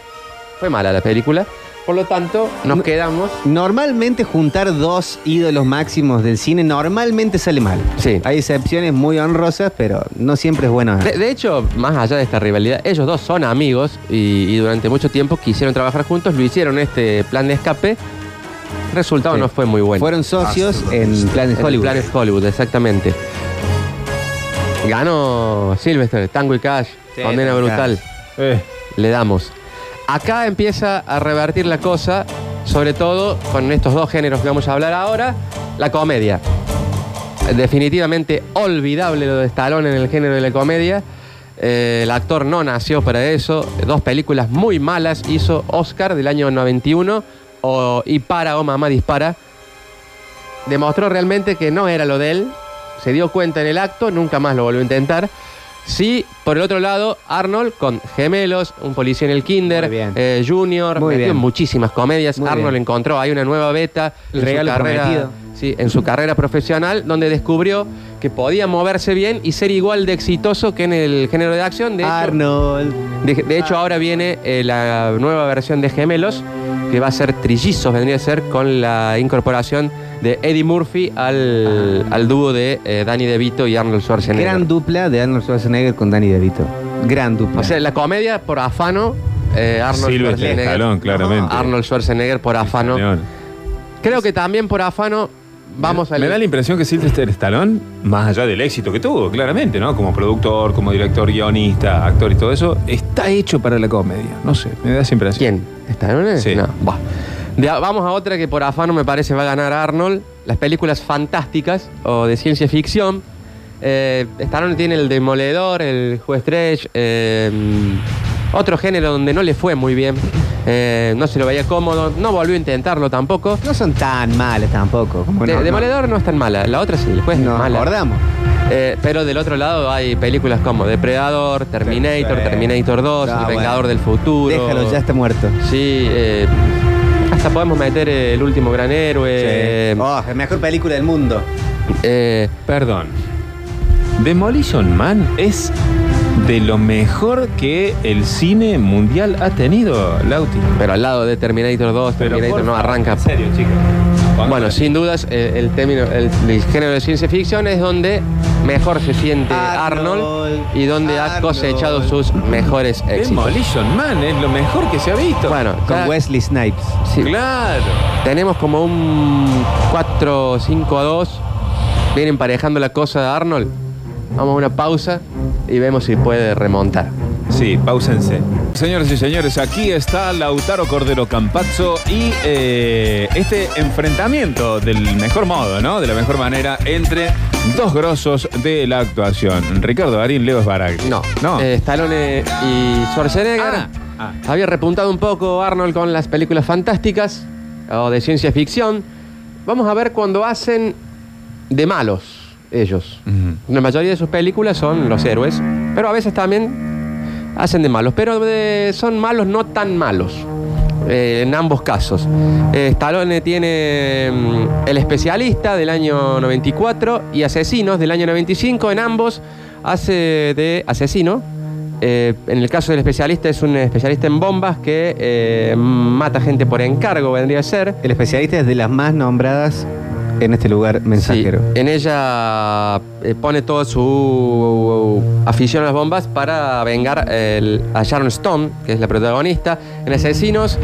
Fue 0.59 0.69
mala 0.69 0.93
la 0.93 1.01
película. 1.01 1.45
Por 1.85 1.95
lo 1.95 2.05
tanto, 2.05 2.49
nos 2.63 2.77
No- 2.77 2.83
quedamos 2.83 3.29
Normalmente 3.45 4.23
juntar 4.23 4.75
dos 4.75 5.19
ídolos 5.23 5.65
máximos 5.65 6.23
del 6.23 6.37
cine 6.39 6.63
normalmente 6.63 7.37
sale 7.37 7.61
mal. 7.61 7.79
Sí. 7.97 8.21
Hay 8.23 8.39
excepciones 8.39 8.91
muy 8.91 9.19
honrosas, 9.19 9.71
pero 9.77 10.03
no 10.17 10.35
siempre 10.35 10.65
es 10.65 10.71
bueno. 10.71 10.97
De, 10.97 11.11
de 11.17 11.29
hecho, 11.29 11.63
más 11.75 11.95
allá 11.95 12.17
de 12.17 12.23
esta 12.23 12.39
rivalidad, 12.39 12.81
ellos 12.83 13.05
dos 13.05 13.21
son 13.21 13.43
amigos 13.43 13.99
y, 14.09 14.15
y 14.49 14.57
durante 14.57 14.89
mucho 14.89 15.09
tiempo 15.09 15.37
quisieron 15.37 15.73
trabajar 15.75 16.03
juntos, 16.05 16.33
lo 16.33 16.41
hicieron 16.41 16.79
este 16.79 17.23
plan 17.25 17.47
de 17.47 17.53
escape. 17.53 17.97
El 18.89 18.95
resultado 18.95 19.35
Sí. 19.35 19.41
no 19.41 19.49
fue 19.49 19.65
muy 19.65 19.81
bueno. 19.81 19.99
Fueron 19.99 20.23
socios 20.23 20.83
en 20.91 21.27
Planes 21.27 21.59
En 21.59 21.65
Hollywood. 21.65 21.83
Planes 21.83 22.05
Hollywood, 22.11 22.45
exactamente. 22.45 23.13
Ganó 24.87 25.75
Sylvester, 25.79 26.27
Tango 26.29 26.53
y 26.55 26.59
Cash, 26.59 26.87
Sí, 27.15 27.21
condena 27.21 27.55
brutal. 27.55 27.99
Eh, 28.37 28.59
Le 28.97 29.09
damos. 29.09 29.51
Acá 30.07 30.45
empieza 30.45 30.99
a 30.99 31.19
revertir 31.19 31.65
la 31.65 31.79
cosa, 31.79 32.25
sobre 32.63 32.93
todo 32.93 33.37
con 33.51 33.71
estos 33.71 33.93
dos 33.93 34.09
géneros 34.09 34.41
que 34.41 34.47
vamos 34.47 34.67
a 34.67 34.73
hablar 34.73 34.93
ahora, 34.93 35.33
la 35.79 35.91
comedia. 35.91 36.39
Definitivamente 37.55 38.43
olvidable 38.53 39.25
lo 39.25 39.37
de 39.37 39.47
Stallone 39.47 39.89
en 39.89 39.95
el 39.95 40.09
género 40.09 40.35
de 40.35 40.41
la 40.41 40.51
comedia. 40.51 41.03
Eh, 41.57 42.01
el 42.03 42.11
actor 42.11 42.45
no 42.45 42.63
nació 42.63 43.01
para 43.01 43.25
eso. 43.31 43.67
Dos 43.85 44.01
películas 44.01 44.49
muy 44.49 44.77
malas 44.79 45.23
hizo 45.27 45.63
Oscar 45.67 46.13
del 46.13 46.27
año 46.27 46.51
91 46.51 47.23
o 47.61 48.03
Y 48.05 48.19
para 48.19 48.59
o 48.59 48.63
Mamá 48.63 48.89
dispara. 48.89 49.35
Demostró 50.67 51.09
realmente 51.09 51.55
que 51.55 51.71
no 51.71 51.87
era 51.87 52.05
lo 52.05 52.19
de 52.19 52.31
él. 52.31 52.47
Se 53.03 53.11
dio 53.11 53.29
cuenta 53.31 53.61
en 53.61 53.67
el 53.67 53.79
acto, 53.79 54.11
nunca 54.11 54.39
más 54.39 54.55
lo 54.55 54.63
volvió 54.63 54.81
a 54.81 54.83
intentar. 54.83 55.29
Sí, 55.85 56.25
por 56.43 56.57
el 56.57 56.63
otro 56.63 56.79
lado, 56.79 57.17
Arnold 57.27 57.73
con 57.77 58.01
Gemelos, 58.15 58.73
un 58.81 58.95
policía 58.95 59.27
en 59.27 59.33
el 59.35 59.43
Kinder, 59.43 59.83
Muy 59.87 59.91
bien. 59.95 60.11
eh, 60.15 60.43
Junior, 60.45 60.99
Muy 60.99 61.09
metió 61.09 61.25
bien. 61.25 61.29
en 61.31 61.37
muchísimas 61.37 61.91
comedias. 61.91 62.39
Muy 62.39 62.49
Arnold 62.49 62.71
bien. 62.71 62.81
encontró 62.81 63.19
ahí 63.19 63.29
una 63.31 63.43
nueva 63.45 63.71
beta 63.71 64.13
El 64.33 64.47
en 64.47 64.57
su 64.57 64.65
carrera, 64.65 65.03
prometido. 65.03 65.31
sí, 65.53 65.75
en 65.77 65.89
su 65.91 66.01
carrera 66.03 66.33
profesional, 66.33 67.03
donde 67.05 67.29
descubrió 67.29 67.85
que 68.19 68.31
podía 68.31 68.65
moverse 68.65 69.13
bien 69.13 69.39
y 69.43 69.51
ser 69.51 69.69
igual 69.69 70.07
de 70.07 70.13
exitoso 70.13 70.73
que 70.73 70.85
en 70.85 70.93
el 70.93 71.27
género 71.29 71.53
de 71.53 71.61
acción. 71.61 71.97
De 71.97 72.03
hecho, 72.03 72.11
Arnold. 72.11 72.93
de, 73.25 73.33
de 73.35 73.57
hecho, 73.59 73.77
ahora 73.77 73.99
viene 73.99 74.39
eh, 74.43 74.63
la 74.65 75.15
nueva 75.19 75.45
versión 75.45 75.81
de 75.81 75.89
Gemelos, 75.91 76.43
que 76.95 77.01
va 77.01 77.07
a 77.07 77.11
ser 77.11 77.33
trillizos, 77.33 77.91
vendría 77.91 78.15
a 78.15 78.19
ser 78.19 78.43
con 78.43 78.79
la 78.79 79.19
incorporación 79.19 79.91
de 80.21 80.39
Eddie 80.41 80.63
Murphy 80.63 81.11
al, 81.13 82.05
al 82.09 82.29
dúo 82.29 82.53
de 82.53 82.79
eh, 82.85 83.03
Danny 83.05 83.25
DeVito 83.25 83.67
y 83.67 83.75
Arnold 83.75 84.01
Schwarzenegger. 84.01 84.45
Gran 84.45 84.65
dupla 84.65 85.09
de 85.09 85.19
Arnold 85.19 85.43
Schwarzenegger 85.43 85.93
con 85.93 86.09
Danny 86.09 86.29
DeVito. 86.29 86.65
Gran 87.05 87.35
dupla. 87.35 87.59
o 87.59 87.63
sea, 87.65 87.81
la 87.81 87.93
comedia 87.93 88.43
por 88.43 88.59
afano, 88.59 89.13
eh, 89.57 89.81
Arnold 89.83 90.15
Schwarzenegger. 90.15 90.99
Claramente. 91.01 91.53
Arnold 91.53 91.83
Schwarzenegger 91.83 92.39
por 92.39 92.55
afano. 92.55 92.95
Creo 94.01 94.21
que 94.21 94.31
también 94.31 94.69
por 94.69 94.81
afano 94.81 95.29
vamos 95.77 96.11
a 96.11 96.17
Me 96.17 96.27
da 96.27 96.37
la 96.37 96.45
impresión 96.45 96.77
que 96.77 96.85
Sylvester 96.85 97.29
Stallone, 97.29 97.79
más 98.03 98.27
allá 98.29 98.45
del 98.45 98.61
éxito 98.61 98.91
que 98.91 98.99
tuvo, 98.99 99.29
claramente, 99.29 99.79
¿no? 99.79 99.95
Como 99.95 100.13
productor, 100.13 100.73
como 100.73 100.91
director, 100.91 101.31
guionista, 101.31 102.05
actor 102.05 102.31
y 102.31 102.35
todo 102.35 102.51
eso, 102.51 102.77
está 102.87 103.29
hecho 103.29 103.59
para 103.59 103.79
la 103.79 103.87
comedia. 103.87 104.39
No 104.43 104.55
sé, 104.55 104.69
me 104.83 104.91
da 104.91 105.01
esa 105.01 105.13
impresión. 105.13 105.39
¿Quién? 105.39 105.67
¿Stallone? 105.89 106.37
Sí. 106.39 106.55
No. 106.55 106.67
De 107.57 107.67
vamos 107.67 108.05
a 108.05 108.11
otra 108.11 108.37
que 108.37 108.47
por 108.47 108.63
afano 108.63 108.93
me 108.93 109.05
parece 109.05 109.33
va 109.33 109.43
a 109.43 109.45
ganar 109.45 109.71
Arnold. 109.71 110.21
Las 110.45 110.57
películas 110.57 111.01
fantásticas 111.01 111.89
o 112.03 112.25
de 112.25 112.37
ciencia 112.37 112.67
ficción. 112.67 113.23
Eh, 113.81 114.25
Stallone 114.39 114.75
tiene 114.75 114.95
el 114.95 115.09
Demoledor, 115.09 115.81
el 115.81 116.19
Juez 116.25 116.41
Stretch, 116.41 116.87
eh, 116.93 117.51
otro 118.51 118.77
género 118.77 119.11
donde 119.11 119.33
no 119.33 119.43
le 119.43 119.53
fue 119.53 119.75
muy 119.75 119.95
bien. 119.95 120.15
Eh, 120.67 121.13
no 121.15 121.27
se 121.27 121.37
lo 121.39 121.45
veía 121.45 121.63
cómodo, 121.65 122.11
no 122.17 122.31
volvió 122.31 122.55
a 122.55 122.57
intentarlo 122.57 123.09
tampoco. 123.09 123.59
No 123.65 123.73
son 123.73 123.93
tan 123.93 124.35
males 124.35 124.71
tampoco. 124.71 125.23
como 125.23 125.45
De- 125.45 125.53
no- 125.53 125.61
Demoledor 125.63 126.09
no 126.09 126.17
es 126.17 126.23
tan 126.23 126.37
mala, 126.37 126.65
la 126.65 126.79
otra 126.79 126.97
sí, 126.97 127.09
el 127.11 127.21
juez 127.21 127.37
no- 127.37 127.43
es 127.43 127.49
Nos 127.51 127.59
mala. 127.59 127.77
acordamos. 127.79 128.17
Eh, 128.71 128.97
pero 129.01 129.25
del 129.25 129.37
otro 129.37 129.57
lado 129.57 129.91
hay 129.91 130.15
películas 130.15 130.59
como 130.61 130.85
Depredador, 130.87 131.65
Terminator, 131.65 132.37
Sí. 132.39 132.43
Terminator 132.49 133.03
2, 133.03 133.29
Ah, 133.29 133.33
El 133.33 133.45
bueno. 133.45 133.59
Vengador 133.59 133.87
del 133.87 133.99
Futuro. 133.99 134.47
Déjalo, 134.57 134.91
ya 134.91 134.97
está 134.97 135.13
muerto. 135.13 135.47
Sí, 135.69 136.07
eh, 136.09 136.47
hasta 137.31 137.51
podemos 137.51 137.77
meter 137.77 138.09
eh, 138.09 138.33
El 138.33 138.41
último 138.41 138.71
gran 138.71 138.91
héroe. 138.91 139.91
Sí. 139.93 139.99
Oh, 140.01 140.23
la 140.27 140.33
mejor 140.33 140.57
película 140.59 140.95
del 140.95 141.03
mundo. 141.03 141.43
eh, 142.01 142.49
Perdón. 142.65 143.05
Demolition 144.23 144.95
Man 144.97 145.27
es 145.37 145.71
de 146.47 146.59
lo 146.59 146.77
mejor 146.77 147.47
que 147.57 147.95
el 148.03 148.25
cine 148.25 148.77
mundial 148.77 149.37
ha 149.41 149.49
tenido, 149.51 150.19
Lauti. 150.27 150.57
pero 150.77 150.93
al 150.93 151.01
lado 151.01 151.25
de 151.25 151.37
Terminator 151.37 151.93
2, 151.93 152.15
Terminator 152.15 152.51
por 152.57 152.63
no 152.63 152.75
arranca. 152.75 153.13
En 153.13 153.19
serio, 153.19 153.47
chicos. 153.55 153.71
Bueno, 154.49 154.69
sin 154.69 154.91
dudas, 154.93 155.25
el, 155.29 155.69
término, 155.71 156.03
el, 156.03 156.29
el 156.49 156.63
género 156.65 156.91
de 156.91 156.99
ciencia 156.99 157.29
ficción 157.29 157.67
es 157.67 157.79
donde 157.79 158.21
mejor 158.65 158.99
se 158.99 159.13
siente 159.13 159.53
Arnold, 159.53 160.19
Arnold, 160.21 160.59
y 160.75 160.85
donde 160.85 161.17
ha 161.19 161.39
cosechado 161.39 162.03
sus 162.07 162.33
mejores 162.33 163.01
éxitos. 163.07 163.45
Demolition 163.45 163.95
Man 163.95 164.21
es 164.23 164.35
lo 164.41 164.49
mejor 164.49 164.91
que 164.91 164.99
se 164.99 165.11
ha 165.11 165.15
visto. 165.15 165.47
Bueno, 165.47 165.73
Con 165.87 165.97
ya 165.97 166.05
Wesley 166.07 166.41
Snipes. 166.41 166.83
sí, 167.13 167.23
Claro. 167.23 167.81
tenemos 168.25 168.57
como 168.57 168.83
un 168.83 169.45
4 169.91 170.59
5 170.59 170.97
a 170.99 171.03
2. 171.03 171.39
Viene 172.13 172.29
emparejando 172.29 172.79
la 172.81 172.89
cosa 172.89 173.21
de 173.21 173.27
Arnold. 173.27 173.67
Vamos 174.35 174.53
a 174.53 174.57
una 174.57 174.69
pausa 174.69 175.21
y 175.67 175.79
vemos 175.79 176.03
si 176.03 176.15
puede 176.15 176.55
remontar. 176.55 177.09
Sí, 177.49 177.77
pausense. 177.77 178.41
Señoras 178.73 179.09
y 179.09 179.17
señores, 179.17 179.57
aquí 179.57 179.91
está 179.91 180.33
Lautaro 180.33 180.85
Cordero 180.87 181.27
Campazzo 181.27 181.95
y 182.07 182.33
eh, 182.43 183.29
este 183.35 183.69
enfrentamiento 183.77 184.79
del 184.79 185.15
mejor 185.15 185.45
modo, 185.45 185.81
¿no? 185.81 186.01
De 186.01 186.07
la 186.07 186.15
mejor 186.15 186.37
manera 186.37 186.77
entre 186.83 187.29
dos 187.77 187.93
grosos 187.93 188.49
de 188.61 188.87
la 188.87 188.99
actuación. 188.99 189.81
Ricardo 189.81 190.17
Darín, 190.17 190.45
Leo 190.45 190.59
Esbaragli. 190.59 191.07
No, 191.09 191.21
No. 191.41 191.61
Eh, 191.61 191.75
Stallone 191.75 192.43
y 192.63 193.05
Schwarzenegger. 193.13 193.75
Ah, 193.75 193.87
ah. 194.19 194.33
Había 194.47 194.65
repuntado 194.65 195.09
un 195.09 195.17
poco 195.17 195.61
Arnold 195.63 195.93
con 195.93 196.11
las 196.11 196.27
películas 196.27 196.65
fantásticas 196.65 197.45
o 197.89 198.09
de 198.09 198.19
ciencia 198.19 198.51
ficción. 198.51 199.03
Vamos 199.65 199.87
a 199.87 199.93
ver 199.93 200.11
cuando 200.11 200.43
hacen 200.43 200.93
de 201.69 201.85
malos 201.85 202.34
ellos. 202.81 203.19
Ujú. 203.25 203.73
La 203.73 203.81
mayoría 203.81 204.09
de 204.11 204.17
sus 204.17 204.29
películas 204.29 204.77
son 204.77 205.07
los 205.09 205.23
héroes, 205.25 205.61
pero 205.95 206.09
a 206.09 206.11
veces 206.11 206.33
también 206.33 207.53
hacen 207.57 207.81
de 207.81 207.89
malos, 207.89 208.13
pero 208.15 208.39
de- 208.39 208.91
son 208.93 209.17
malos 209.19 209.47
no 209.47 209.65
tan 209.65 209.97
malos. 209.97 210.33
eh, 211.07 211.43
en 211.45 211.53
ambos 211.53 211.83
casos. 211.83 212.27
Eh, 212.73 212.87
Stallone 212.93 213.39
tiene 213.41 214.31
mm, 214.33 214.87
El 214.87 214.97
especialista 214.97 215.75
del 215.75 215.89
año 215.91 216.39
94 216.41 217.21
y 217.31 217.43
Asesinos 217.43 217.99
del 217.99 218.09
año 218.09 218.25
95. 218.25 218.91
En 218.91 218.97
ambos 218.97 219.39
hace 219.83 220.13
de 220.55 220.83
asesino. 220.87 221.43
Eh, 222.01 222.33
en 222.47 222.57
el 222.57 222.69
caso 222.71 222.91
del 222.91 222.99
especialista 222.99 223.49
es 223.49 223.61
un 223.61 223.75
especialista 223.77 224.25
en 224.25 224.39
bombas 224.39 224.79
que 224.79 225.15
eh, 225.19 225.75
mata 225.77 226.41
gente 226.41 226.65
por 226.65 226.81
encargo, 226.81 227.31
vendría 227.33 227.59
a 227.59 227.63
ser. 227.63 227.93
El 228.01 228.09
especialista 228.09 228.59
es 228.61 228.65
de 228.65 228.73
las 228.75 228.89
más 228.89 229.13
nombradas 229.13 229.85
en 230.39 230.53
este 230.53 230.69
lugar 230.69 231.01
mensajero. 231.01 231.59
Sí, 231.73 231.79
en 231.79 231.87
ella 231.87 232.97
eh, 233.23 233.35
pone 233.39 233.61
toda 233.61 233.85
su 233.85 235.21
afición 235.45 235.83
a 235.83 235.85
las 235.87 235.93
bombas 235.93 236.27
para 236.27 236.83
vengar 236.83 237.31
el- 237.31 237.81
a 237.93 238.03
Sharon 238.03 238.27
Stone, 238.27 238.69
que 238.85 238.93
es 238.93 238.99
la 238.99 239.07
protagonista. 239.07 239.79
En 240.05 240.13
Asesinos 240.13 240.77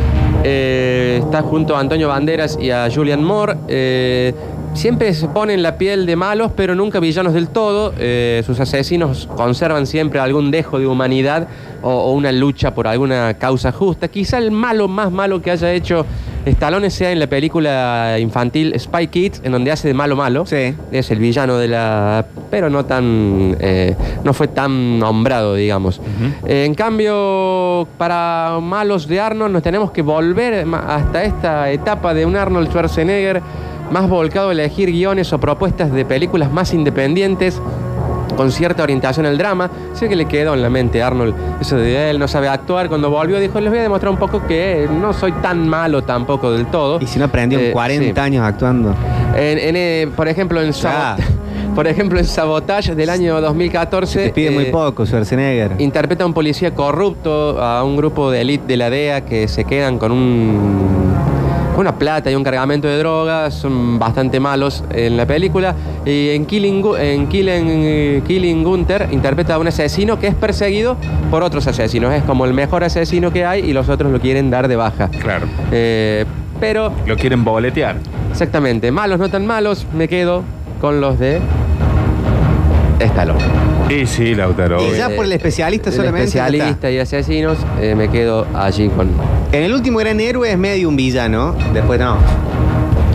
eh, 0.44 1.20
está 1.24 1.42
junto 1.42 1.76
a 1.76 1.80
Antonio 1.80 2.08
Banderas 2.08 2.58
y 2.60 2.72
a 2.72 2.88
Julian 2.94 3.24
Moore. 3.24 3.56
eh, 3.68 4.34
siempre 4.74 5.14
se 5.14 5.28
ponen 5.28 5.62
la 5.62 5.78
piel 5.78 6.06
de 6.06 6.16
malos, 6.16 6.54
pero 6.56 6.76
nunca 6.76 7.02
villanos 7.02 7.34
del 7.34 7.50
todo. 7.50 7.94
Eh, 8.00 8.42
sus 8.46 8.58
asesinos 8.62 9.28
conservan 9.36 9.86
siempre 9.86 10.22
algún 10.22 10.50
dejo 10.50 10.80
de 10.80 10.88
humanidad 10.88 11.48
o, 11.82 11.90
o 11.90 12.12
una 12.14 12.32
lucha 12.32 12.74
por 12.74 12.88
alguna 12.88 13.34
causa 13.34 13.74
justa. 13.74 14.08
Quizá 14.08 14.38
el 14.38 14.52
malo 14.52 14.88
más 14.88 15.12
malo 15.12 15.42
que 15.42 15.52
haya 15.52 15.74
hecho 15.74 16.06
Stallone 16.46 16.90
sea 16.90 17.12
en 17.12 17.20
la 17.20 17.28
película 17.28 18.18
infantil 18.20 18.74
Spy 18.80 19.08
Kids, 19.08 19.42
en 19.44 19.52
donde 19.52 19.72
hace 19.72 19.88
de 19.88 19.94
malo 19.94 20.16
malo. 20.16 20.46
Sí. 20.46 20.76
Es 20.92 21.12
el 21.12 21.20
villano 21.20 21.58
de 21.58 21.68
la. 21.68 22.26
Pero 22.50 22.70
no 22.70 22.86
tan. 22.86 23.56
eh, 23.60 23.96
no 24.24 24.34
fue 24.34 24.48
tan 24.48 25.00
nombrado, 25.00 25.56
digamos. 25.56 26.02
Eh, 26.46 26.66
en 26.66 26.76
cambio, 26.76 27.88
para 27.98 28.60
malos 28.62 29.08
de 29.08 29.20
Arnold, 29.20 29.54
nos 29.54 29.64
tenemos 29.64 29.92
que 29.92 30.02
volver 30.02 30.66
hasta 30.88 31.24
esta 31.24 31.70
etapa 31.72 32.14
de 32.14 32.26
un 32.26 32.36
Arnold 32.36 32.70
Schwarzenegger 32.70 33.42
más 33.92 34.08
volcado 34.10 34.50
a 34.50 34.52
elegir 34.54 34.90
guiones 34.92 35.32
o 35.34 35.40
propuestas 35.40 35.92
de 35.92 36.06
películas 36.06 36.52
más 36.52 36.74
independientes 36.74 37.62
con 38.42 38.52
cierta 38.52 38.82
orientación 38.82 39.28
al 39.28 39.38
drama. 39.38 39.70
Sé 39.94 40.10
que 40.10 40.16
le 40.16 40.26
quedó 40.26 40.56
en 40.56 40.64
la 40.64 40.70
mente 40.72 41.04
a 41.04 41.08
Arnold 41.08 41.36
eso 41.62 41.78
de 41.78 42.10
él 42.10 42.18
no 42.18 42.28
sabe 42.28 42.48
actuar. 42.48 42.90
Cuando 42.90 43.12
volvió 43.12 43.40
dijo, 43.40 43.60
les 43.60 43.70
voy 43.70 43.78
a 43.78 43.84
demostrar 43.84 44.12
un 44.12 44.18
poco 44.18 44.48
que 44.48 44.90
no 45.00 45.14
soy 45.14 45.32
tan 45.34 45.68
malo 45.68 46.02
tampoco 46.04 46.52
del 46.52 46.66
todo. 46.66 46.98
Y 47.00 47.06
si 47.06 47.20
no 47.20 47.26
aprendió 47.26 47.60
en 47.60 47.66
Eh, 47.66 47.72
40 47.72 48.14
sí. 48.16 48.20
años 48.20 48.44
actuando. 48.44 48.96
En- 49.36 49.60
en, 49.60 49.76
eh, 49.76 50.10
por 50.16 50.28
ejemplo, 50.28 50.60
en 50.60 50.72
por 51.76 51.88
ejemplo, 51.88 52.18
en 52.18 52.26
Sabotage 52.26 52.96
del 52.96 53.12
año 53.12 53.40
2014. 53.40 54.24
Te 54.24 54.30
pide 54.34 54.50
muy 54.50 54.64
eh, 54.66 54.72
poco, 54.72 55.06
Schwarzenegger. 55.06 55.74
Interpreta 55.78 56.24
a 56.24 56.28
un 56.28 56.34
policía 56.34 56.74
corrupto, 56.74 57.62
a 57.62 57.84
un 57.84 57.96
grupo 57.96 58.32
de 58.32 58.42
élite 58.42 58.66
de 58.68 58.78
la 58.78 58.90
DEA 58.90 59.22
que 59.22 59.48
se 59.48 59.66
quedan 59.66 60.00
con 60.00 60.12
un 60.12 61.01
una 61.82 61.96
plata 61.98 62.32
y 62.32 62.36
un 62.36 62.44
cargamento 62.44 62.88
de 62.88 62.98
drogas, 62.98 63.54
son 63.54 64.00
bastante 64.00 64.40
malos 64.40 64.84
en 64.92 65.18
la 65.18 65.26
película. 65.26 65.76
Y 66.06 66.30
en 66.30 66.46
Killing, 66.46 66.84
en 67.00 67.28
Killing, 67.28 68.22
Killing 68.24 68.64
Gunther 68.64 69.10
interpreta 69.12 69.56
a 69.56 69.60
un 69.60 69.68
asesino 69.68 70.18
que 70.20 70.28
es 70.28 70.36
perseguido 70.36 70.96
por 71.30 71.44
otros 71.44 71.68
asesinos. 71.68 72.14
Es 72.14 72.24
como 72.24 72.46
el 72.46 72.54
mejor 72.54 72.84
asesino 72.84 73.32
que 73.32 73.46
hay 73.46 73.62
y 73.62 73.74
los 73.74 73.90
otros 73.90 74.12
lo 74.12 74.20
quieren 74.20 74.50
dar 74.50 74.68
de 74.68 74.76
baja. 74.76 75.10
Claro. 75.10 75.48
Eh, 75.72 76.26
pero, 76.60 76.94
Lo 77.08 77.16
quieren 77.16 77.44
boletear. 77.44 77.96
exactamente, 78.30 78.92
malos 78.92 79.20
no 79.20 79.30
tan 79.30 79.48
malos, 79.48 79.88
me 79.94 80.08
quedo 80.08 80.44
con 80.80 81.02
los 81.02 81.18
de 81.18 81.42
Stallone. 83.00 83.71
Y 83.92 84.06
sí, 84.06 84.34
Lautaro. 84.36 84.82
Y 84.94 84.98
ya 84.98 85.10
por 85.10 85.26
el 85.26 85.32
especialista 85.34 85.90
El 85.90 85.96
solamente. 85.96 86.28
especialista 86.28 86.90
y 86.92 87.00
asesinos, 87.00 87.58
eh, 87.82 87.94
me 87.96 88.10
quedo 88.10 88.48
allí 88.54 88.88
con 88.90 89.10
En 89.52 89.64
el 89.64 89.74
último 89.74 90.00
gran 90.00 90.20
héroe 90.20 90.50
es 90.52 90.58
medio 90.58 90.88
un 90.88 90.96
villano. 90.96 91.56
Después 91.74 92.00
no. 92.00 92.18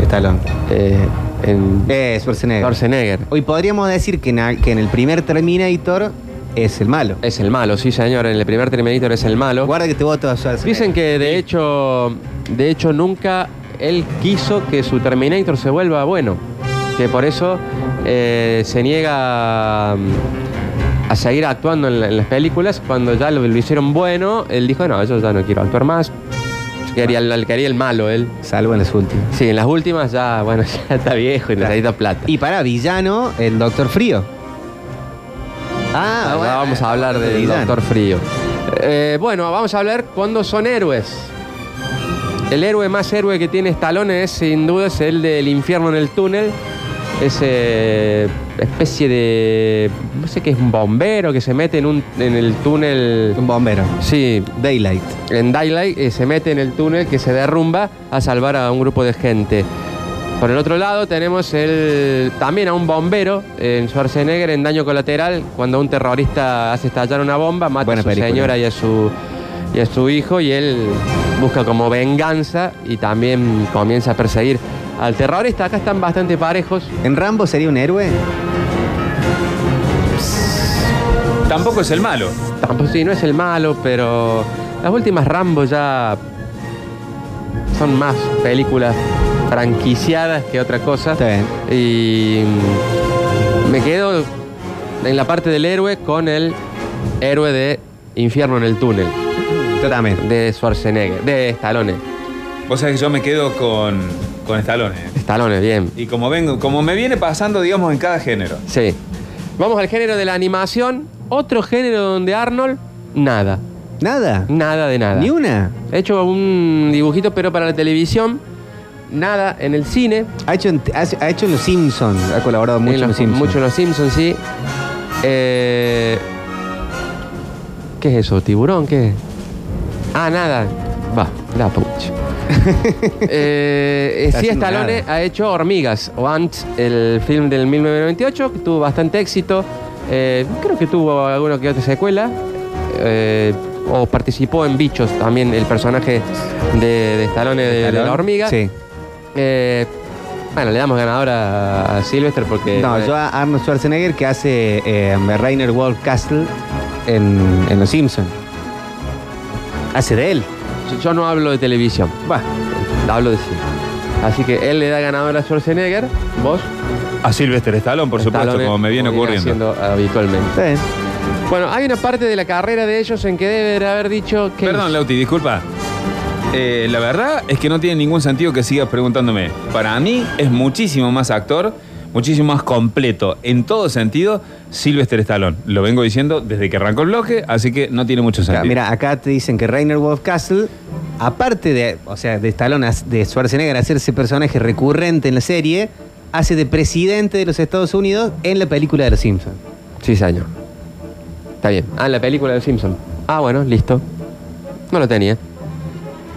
Stallone. 0.03 0.39
eh, 0.71 0.99
en 1.45 1.85
Eh, 1.89 2.19
Schwarzenegger. 2.21 2.63
Schwarzenegger. 2.63 3.21
Hoy 3.31 3.41
podríamos 3.43 3.89
decir 3.89 4.21
que 4.21 4.31
en, 4.31 4.39
a- 4.41 4.57
que 4.57 4.73
en 4.73 4.79
el 4.79 4.89
primer 4.89 5.23
Terminator 5.23 6.13
es 6.55 6.81
el 6.81 6.89
malo. 6.89 7.17
Es 7.23 7.39
el 7.41 7.51
malo, 7.51 7.77
sí 7.77 7.93
señor, 7.93 8.27
en 8.27 8.37
el 8.37 8.47
primer 8.47 8.71
Terminator 8.71 9.13
es 9.13 9.25
el 9.25 9.37
malo. 9.37 9.67
Guarda 9.67 9.87
que 9.87 9.95
te 9.95 10.05
voto 10.05 10.29
a 10.29 10.37
Schwarzenegger. 10.37 10.67
Dicen 10.67 10.93
que 10.93 11.19
de 11.19 11.37
hecho, 11.39 12.15
de 12.51 12.71
hecho 12.71 12.93
nunca 12.93 13.49
él 13.79 14.05
quiso 14.23 14.63
que 14.71 14.83
su 14.83 14.99
Terminator 15.01 15.57
se 15.57 15.71
vuelva 15.71 16.05
bueno. 16.05 16.37
Que 16.99 17.09
por 17.11 17.25
eso 17.27 17.59
eh, 18.07 18.63
se 18.65 18.83
niega 18.83 19.95
a 21.09 21.17
seguir 21.17 21.45
actuando 21.47 21.89
en, 21.89 22.01
la- 22.01 22.09
en 22.09 22.17
las 22.17 22.27
películas. 22.27 22.83
Cuando 22.87 23.15
ya 23.15 23.31
lo, 23.31 23.47
lo 23.47 23.57
hicieron 23.57 23.93
bueno, 23.93 24.45
él 24.49 24.67
dijo, 24.67 24.87
no, 24.89 25.03
yo 25.05 25.19
ya 25.19 25.33
no 25.33 25.43
quiero 25.43 25.63
actuar 25.63 25.85
más. 25.85 26.11
Quería, 26.95 27.19
el- 27.19 27.47
quería 27.47 27.67
el 27.67 27.75
malo 27.75 28.09
él. 28.09 28.27
Salvo 28.43 28.73
en 28.73 28.79
las 28.81 28.95
últimas. 28.95 29.25
Sí, 29.37 29.49
en 29.49 29.57
las 29.57 29.67
últimas 29.67 30.13
ya, 30.13 30.43
bueno, 30.43 30.63
ya 30.89 30.95
está 30.97 31.15
viejo 31.15 31.53
y 31.53 31.57
necesita 31.57 31.93
plata. 31.93 32.21
Y 32.27 32.39
para 32.39 32.63
villano, 32.63 33.33
el 33.39 33.59
Doctor 33.59 33.89
Frío. 33.89 34.25
Ah, 35.95 36.35
bueno, 36.37 36.53
vamos 36.57 36.83
a 36.83 36.93
hablar 36.93 37.19
del. 37.19 37.47
Doctor 37.47 37.81
Frío. 37.81 38.19
Eh, 38.83 39.17
bueno, 39.21 39.51
vamos 39.51 39.73
a 39.75 39.79
hablar 39.79 40.05
cuando 40.15 40.45
son 40.45 40.67
héroes. 40.67 41.17
El 42.51 42.63
héroe 42.63 42.89
más 42.89 43.13
héroe 43.13 43.39
que 43.39 43.49
tiene 43.49 43.71
Stallone 43.71 44.23
es, 44.23 44.31
sin 44.31 44.67
duda, 44.67 44.87
es 44.87 45.01
el 45.01 45.21
del 45.23 45.49
infierno 45.49 45.89
en 45.89 45.97
el 45.97 46.09
túnel. 46.11 46.51
Ese 47.21 48.29
especie 48.59 49.09
de. 49.09 49.91
No 50.21 50.29
sé 50.29 50.43
qué 50.43 50.51
es 50.51 50.59
un 50.59 50.71
bombero 50.71 51.33
que 51.33 51.41
se 51.41 51.55
mete 51.55 51.79
en, 51.79 51.87
un, 51.87 52.03
en 52.19 52.37
el 52.37 52.55
túnel. 52.57 53.35
Un 53.39 53.47
bombero. 53.47 53.85
Sí, 54.01 54.43
Daylight. 54.63 55.03
en 55.31 55.51
Daylight 55.51 55.97
eh, 55.97 56.11
se 56.11 56.27
mete 56.27 56.51
en 56.53 56.59
el 56.59 56.73
túnel 56.73 57.07
que 57.07 57.19
se 57.19 57.33
derrumba 57.33 57.89
a 58.11 58.21
salvar 58.21 58.55
a 58.57 58.71
un 58.71 58.81
grupo 58.81 59.03
de 59.03 59.15
gente. 59.15 59.65
Por 60.41 60.51
el 60.51 60.59
otro 60.59 60.77
lado 60.77 61.07
tenemos 61.07 61.55
el, 61.55 62.31
también 62.39 62.69
a 62.69 62.75
un 62.75 62.87
bombero 62.87 63.43
en 63.59 63.89
Schwarzenegger 63.89 64.51
en 64.51 64.63
daño 64.63 64.85
colateral 64.85 65.43
cuando 65.57 65.81
un 65.81 65.89
terrorista 65.89 66.75
hace 66.75 66.89
estallar 66.89 67.23
una 67.23 67.39
bomba, 67.39 67.71
mata 67.71 67.87
Buena 67.87 68.01
a 68.01 68.03
su 68.03 68.09
película. 68.11 68.29
señora 68.29 68.59
y 68.59 68.65
a 68.65 68.71
su, 68.71 69.11
y 69.75 69.81
a 69.81 69.87
su 69.87 70.11
hijo 70.11 70.39
y 70.43 70.53
él 70.53 70.89
busca 71.41 71.65
como 71.65 71.89
venganza 71.89 72.73
y 72.87 72.99
también 72.99 73.67
comienza 73.73 74.11
a 74.11 74.15
perseguir 74.15 74.59
al 75.01 75.15
terrorista. 75.15 75.67
Acá 75.67 75.77
están 75.77 76.01
bastante 76.01 76.37
parejos. 76.39 76.89
¿En 77.05 77.17
Rambo 77.17 77.47
sería 77.47 77.69
un 77.69 77.77
héroe? 77.77 78.09
Tampoco 81.49 81.81
es 81.81 81.91
el 81.91 82.01
malo. 82.01 82.29
Tampoco 82.61 82.91
sí, 82.91 83.05
no 83.05 83.13
es 83.13 83.23
el 83.23 83.35
malo, 83.35 83.77
pero 83.83 84.45
las 84.83 84.93
últimas 84.93 85.27
Rambo 85.27 85.65
ya 85.65 86.17
son 87.79 87.99
más 87.99 88.17
películas 88.43 88.95
franquiciadas 89.49 90.45
que 90.45 90.61
otra 90.61 90.81
cosa. 90.81 91.13
Está 91.13 91.27
bien. 91.27 91.47
Y 91.71 92.43
me 93.71 93.81
quedo 93.81 94.25
en 95.05 95.17
la 95.17 95.25
parte 95.25 95.51
del 95.51 95.65
héroe 95.65 95.99
con 95.99 96.29
el 96.29 96.53
héroe 97.21 97.53
de 97.53 97.81
Infierno 98.17 98.57
en 98.57 98.65
el 98.65 98.77
túnel, 98.77 99.07
Yo 99.83 99.91
también. 99.91 100.29
de 100.29 100.51
Schwarzenegger, 100.53 101.23
de 101.23 101.51
Stallone. 101.51 101.95
Vos 102.67 102.81
sabés 102.81 102.97
que 102.97 103.03
yo 103.03 103.11
me 103.11 103.21
quedo 103.21 103.53
con, 103.57 104.01
con 104.47 104.59
Stallone. 104.61 104.95
Stallone, 105.17 105.61
bien. 105.61 105.91
Y 105.97 106.07
como 106.07 106.31
vengo, 106.31 106.59
como 106.59 106.83
me 106.83 106.95
viene 106.95 107.17
pasando, 107.17 107.61
digamos, 107.61 107.93
en 107.93 107.99
cada 107.99 108.19
género. 108.21 108.57
Sí. 108.67 108.95
Vamos 109.59 109.79
al 109.79 109.89
género 109.89 110.17
de 110.17 110.25
la 110.25 110.35
animación. 110.35 111.05
Otro 111.29 111.63
género 111.63 112.01
donde 112.03 112.35
Arnold, 112.35 112.79
nada. 113.15 113.59
¿Nada? 114.01 114.45
Nada 114.49 114.89
de 114.89 114.99
nada. 114.99 115.21
¿Ni 115.21 115.31
una? 115.31 115.71
He 115.91 115.99
hecho 115.99 116.23
un 116.25 116.91
dibujito, 116.93 117.33
pero 117.35 117.51
para 117.51 117.67
la 117.67 117.73
televisión. 117.75 118.39
Nada 119.11 119.57
en 119.59 119.75
el 119.75 119.85
cine. 119.87 120.25
Ha 120.47 120.55
hecho, 120.55 120.69
en- 120.69 120.83
ha, 120.95 121.05
ha 121.25 121.29
hecho 121.31 121.47
en 121.47 121.53
Los 121.53 121.61
Simpsons. 121.63 122.21
Ha 122.33 122.43
colaborado 122.43 122.79
mucho 122.81 122.95
en 122.95 123.01
los, 123.01 123.09
Los 123.09 123.17
Simpsons. 123.17 123.39
Mucho 123.39 123.59
en 123.59 123.65
los 123.65 123.73
Simpsons, 123.75 124.13
sí. 124.13 124.35
Eh, 125.23 126.19
¿Qué 128.01 128.09
es 128.19 128.27
eso? 128.27 128.41
¿Tiburón? 128.41 128.87
¿Qué? 128.87 129.13
Ah, 130.13 130.29
nada. 130.31 130.67
Va, 131.17 131.29
la. 131.59 131.71
eh, 133.29 134.29
sí, 134.31 134.37
haciendo 134.37 134.65
Stallone 134.67 135.01
nada. 135.03 135.13
ha 135.15 135.23
hecho 135.23 135.51
Hormigas 135.51 136.13
o 136.17 136.29
Ants, 136.29 136.67
el 136.77 137.21
film 137.27 137.49
del 137.49 137.67
1998, 137.67 138.53
que 138.53 138.59
tuvo 138.61 138.81
bastante 138.81 139.21
éxito. 139.21 139.65
Eh, 140.11 140.47
creo 140.63 140.79
que 140.79 140.87
tuvo 140.87 141.27
alguna 141.27 141.59
que 141.61 141.69
otra 141.69 141.83
secuela. 141.83 142.31
Eh, 142.99 143.53
o 143.89 144.07
participó 144.07 144.67
en 144.67 144.77
Bichos 144.77 145.11
también 145.19 145.55
el 145.55 145.65
personaje 145.65 146.21
de, 146.81 146.87
de 146.87 147.25
Stallone 147.27 147.63
de, 147.63 147.69
de 147.69 147.83
la 147.83 147.89
Stallone. 147.89 148.11
hormiga. 148.11 148.49
Sí. 148.51 148.69
Eh, 149.37 149.87
bueno, 150.55 150.71
le 150.73 150.79
damos 150.79 150.97
ganador 150.97 151.29
a, 151.29 151.99
a 151.99 152.03
Sylvester 152.03 152.45
porque. 152.45 152.81
No, 152.81 152.99
yo 153.05 153.15
a 153.15 153.29
Arnold 153.29 153.63
Schwarzenegger 153.63 154.15
que 154.15 154.27
hace 154.27 154.83
eh, 154.87 155.17
Rainer 155.39 155.71
Wolf 155.71 155.99
Castle 156.03 156.45
en, 157.07 157.67
en 157.71 157.79
Los 157.79 157.91
Simpsons. 157.91 158.27
Hace 159.95 160.17
de 160.17 160.31
él. 160.33 160.43
Yo- 161.03 161.15
no 161.15 161.27
hablo 161.27 161.51
de 161.51 161.59
televisión, 161.59 162.11
Va. 162.31 162.41
hablo 163.09 163.31
de 163.31 163.37
cine. 163.37 163.57
Así 164.25 164.45
que 164.45 164.71
él 164.71 164.79
le 164.81 164.89
da 164.89 165.01
ganador 165.01 165.37
a 165.37 165.43
Schwarzenegger, 165.43 166.05
vos. 166.43 166.61
A 167.23 167.33
Sylvester 167.33 167.75
Stallone, 167.77 168.11
por 168.11 168.23
supuesto, 168.23 168.53
como 168.57 168.79
me 168.79 168.91
viene 168.91 169.09
ocurriendo. 169.09 169.41
haciendo 169.73 169.77
habitualmente. 169.83 170.77
Bueno, 171.51 171.71
hay 171.71 171.85
una 171.85 171.97
parte 171.97 172.25
de 172.25 172.35
la 172.35 172.45
carrera 172.45 172.87
de 172.87 172.99
ellos 172.99 173.25
en 173.25 173.37
que 173.37 173.47
debe 173.47 173.87
haber 173.87 174.09
dicho 174.09 174.51
que. 174.57 174.67
Perdón, 174.67 174.93
Lauti, 174.93 175.15
disculpa. 175.15 175.61
Eh, 176.53 176.87
la 176.91 176.99
verdad 177.01 177.43
es 177.49 177.59
que 177.59 177.69
no 177.69 177.79
tiene 177.79 177.97
ningún 177.97 178.21
sentido 178.21 178.53
que 178.53 178.63
sigas 178.63 178.89
preguntándome. 178.89 179.51
Para 179.73 179.99
mí 180.01 180.25
es 180.39 180.51
muchísimo 180.51 181.11
más 181.13 181.31
actor, 181.31 181.75
muchísimo 182.17 182.55
más 182.55 182.63
completo 182.63 183.37
en 183.43 183.65
todo 183.65 183.91
sentido 183.91 184.41
Sylvester 184.71 185.21
Stallone. 185.21 185.55
Lo 185.67 185.83
vengo 185.83 186.01
diciendo 186.03 186.41
desde 186.41 186.71
que 186.71 186.79
arrancó 186.79 187.03
el 187.03 187.09
bloque, 187.09 187.45
así 187.47 187.73
que 187.73 187.91
no 187.91 188.07
tiene 188.07 188.23
mucho 188.23 188.41
Acá, 188.41 188.53
sentido. 188.53 188.65
mira, 188.71 188.91
acá 188.91 189.21
te 189.21 189.29
dicen 189.29 189.59
que 189.59 189.67
Rainer 189.67 189.99
Wolf 189.99 190.21
Castle, 190.23 190.69
aparte 191.19 191.75
de, 191.75 191.99
o 192.07 192.17
sea, 192.17 192.39
de 192.39 192.49
Stallone, 192.49 192.89
de 193.05 193.23
Schwarzenegger 193.23 193.77
hacer 193.77 193.99
ese 193.99 194.15
personaje 194.15 194.59
recurrente 194.59 195.29
en 195.29 195.35
la 195.35 195.43
serie, 195.43 195.91
hace 196.33 196.57
de 196.57 196.65
presidente 196.65 197.37
de 197.37 197.45
los 197.45 197.59
Estados 197.61 197.93
Unidos 197.93 198.33
en 198.45 198.59
la 198.61 198.65
película 198.67 199.05
de 199.05 199.11
Los 199.11 199.21
Simpsons. 199.21 199.55
Sí, 200.01 200.17
señor. 200.17 200.47
Está 201.57 201.69
bien. 201.69 201.85
Ah, 201.99 202.07
en 202.07 202.13
la 202.13 202.21
película 202.21 202.55
de 202.55 202.63
Simpson. 202.63 202.97
Ah, 203.27 203.41
bueno, 203.41 203.63
listo. 203.63 204.01
No 204.91 204.99
lo 205.01 205.07
tenía. 205.07 205.37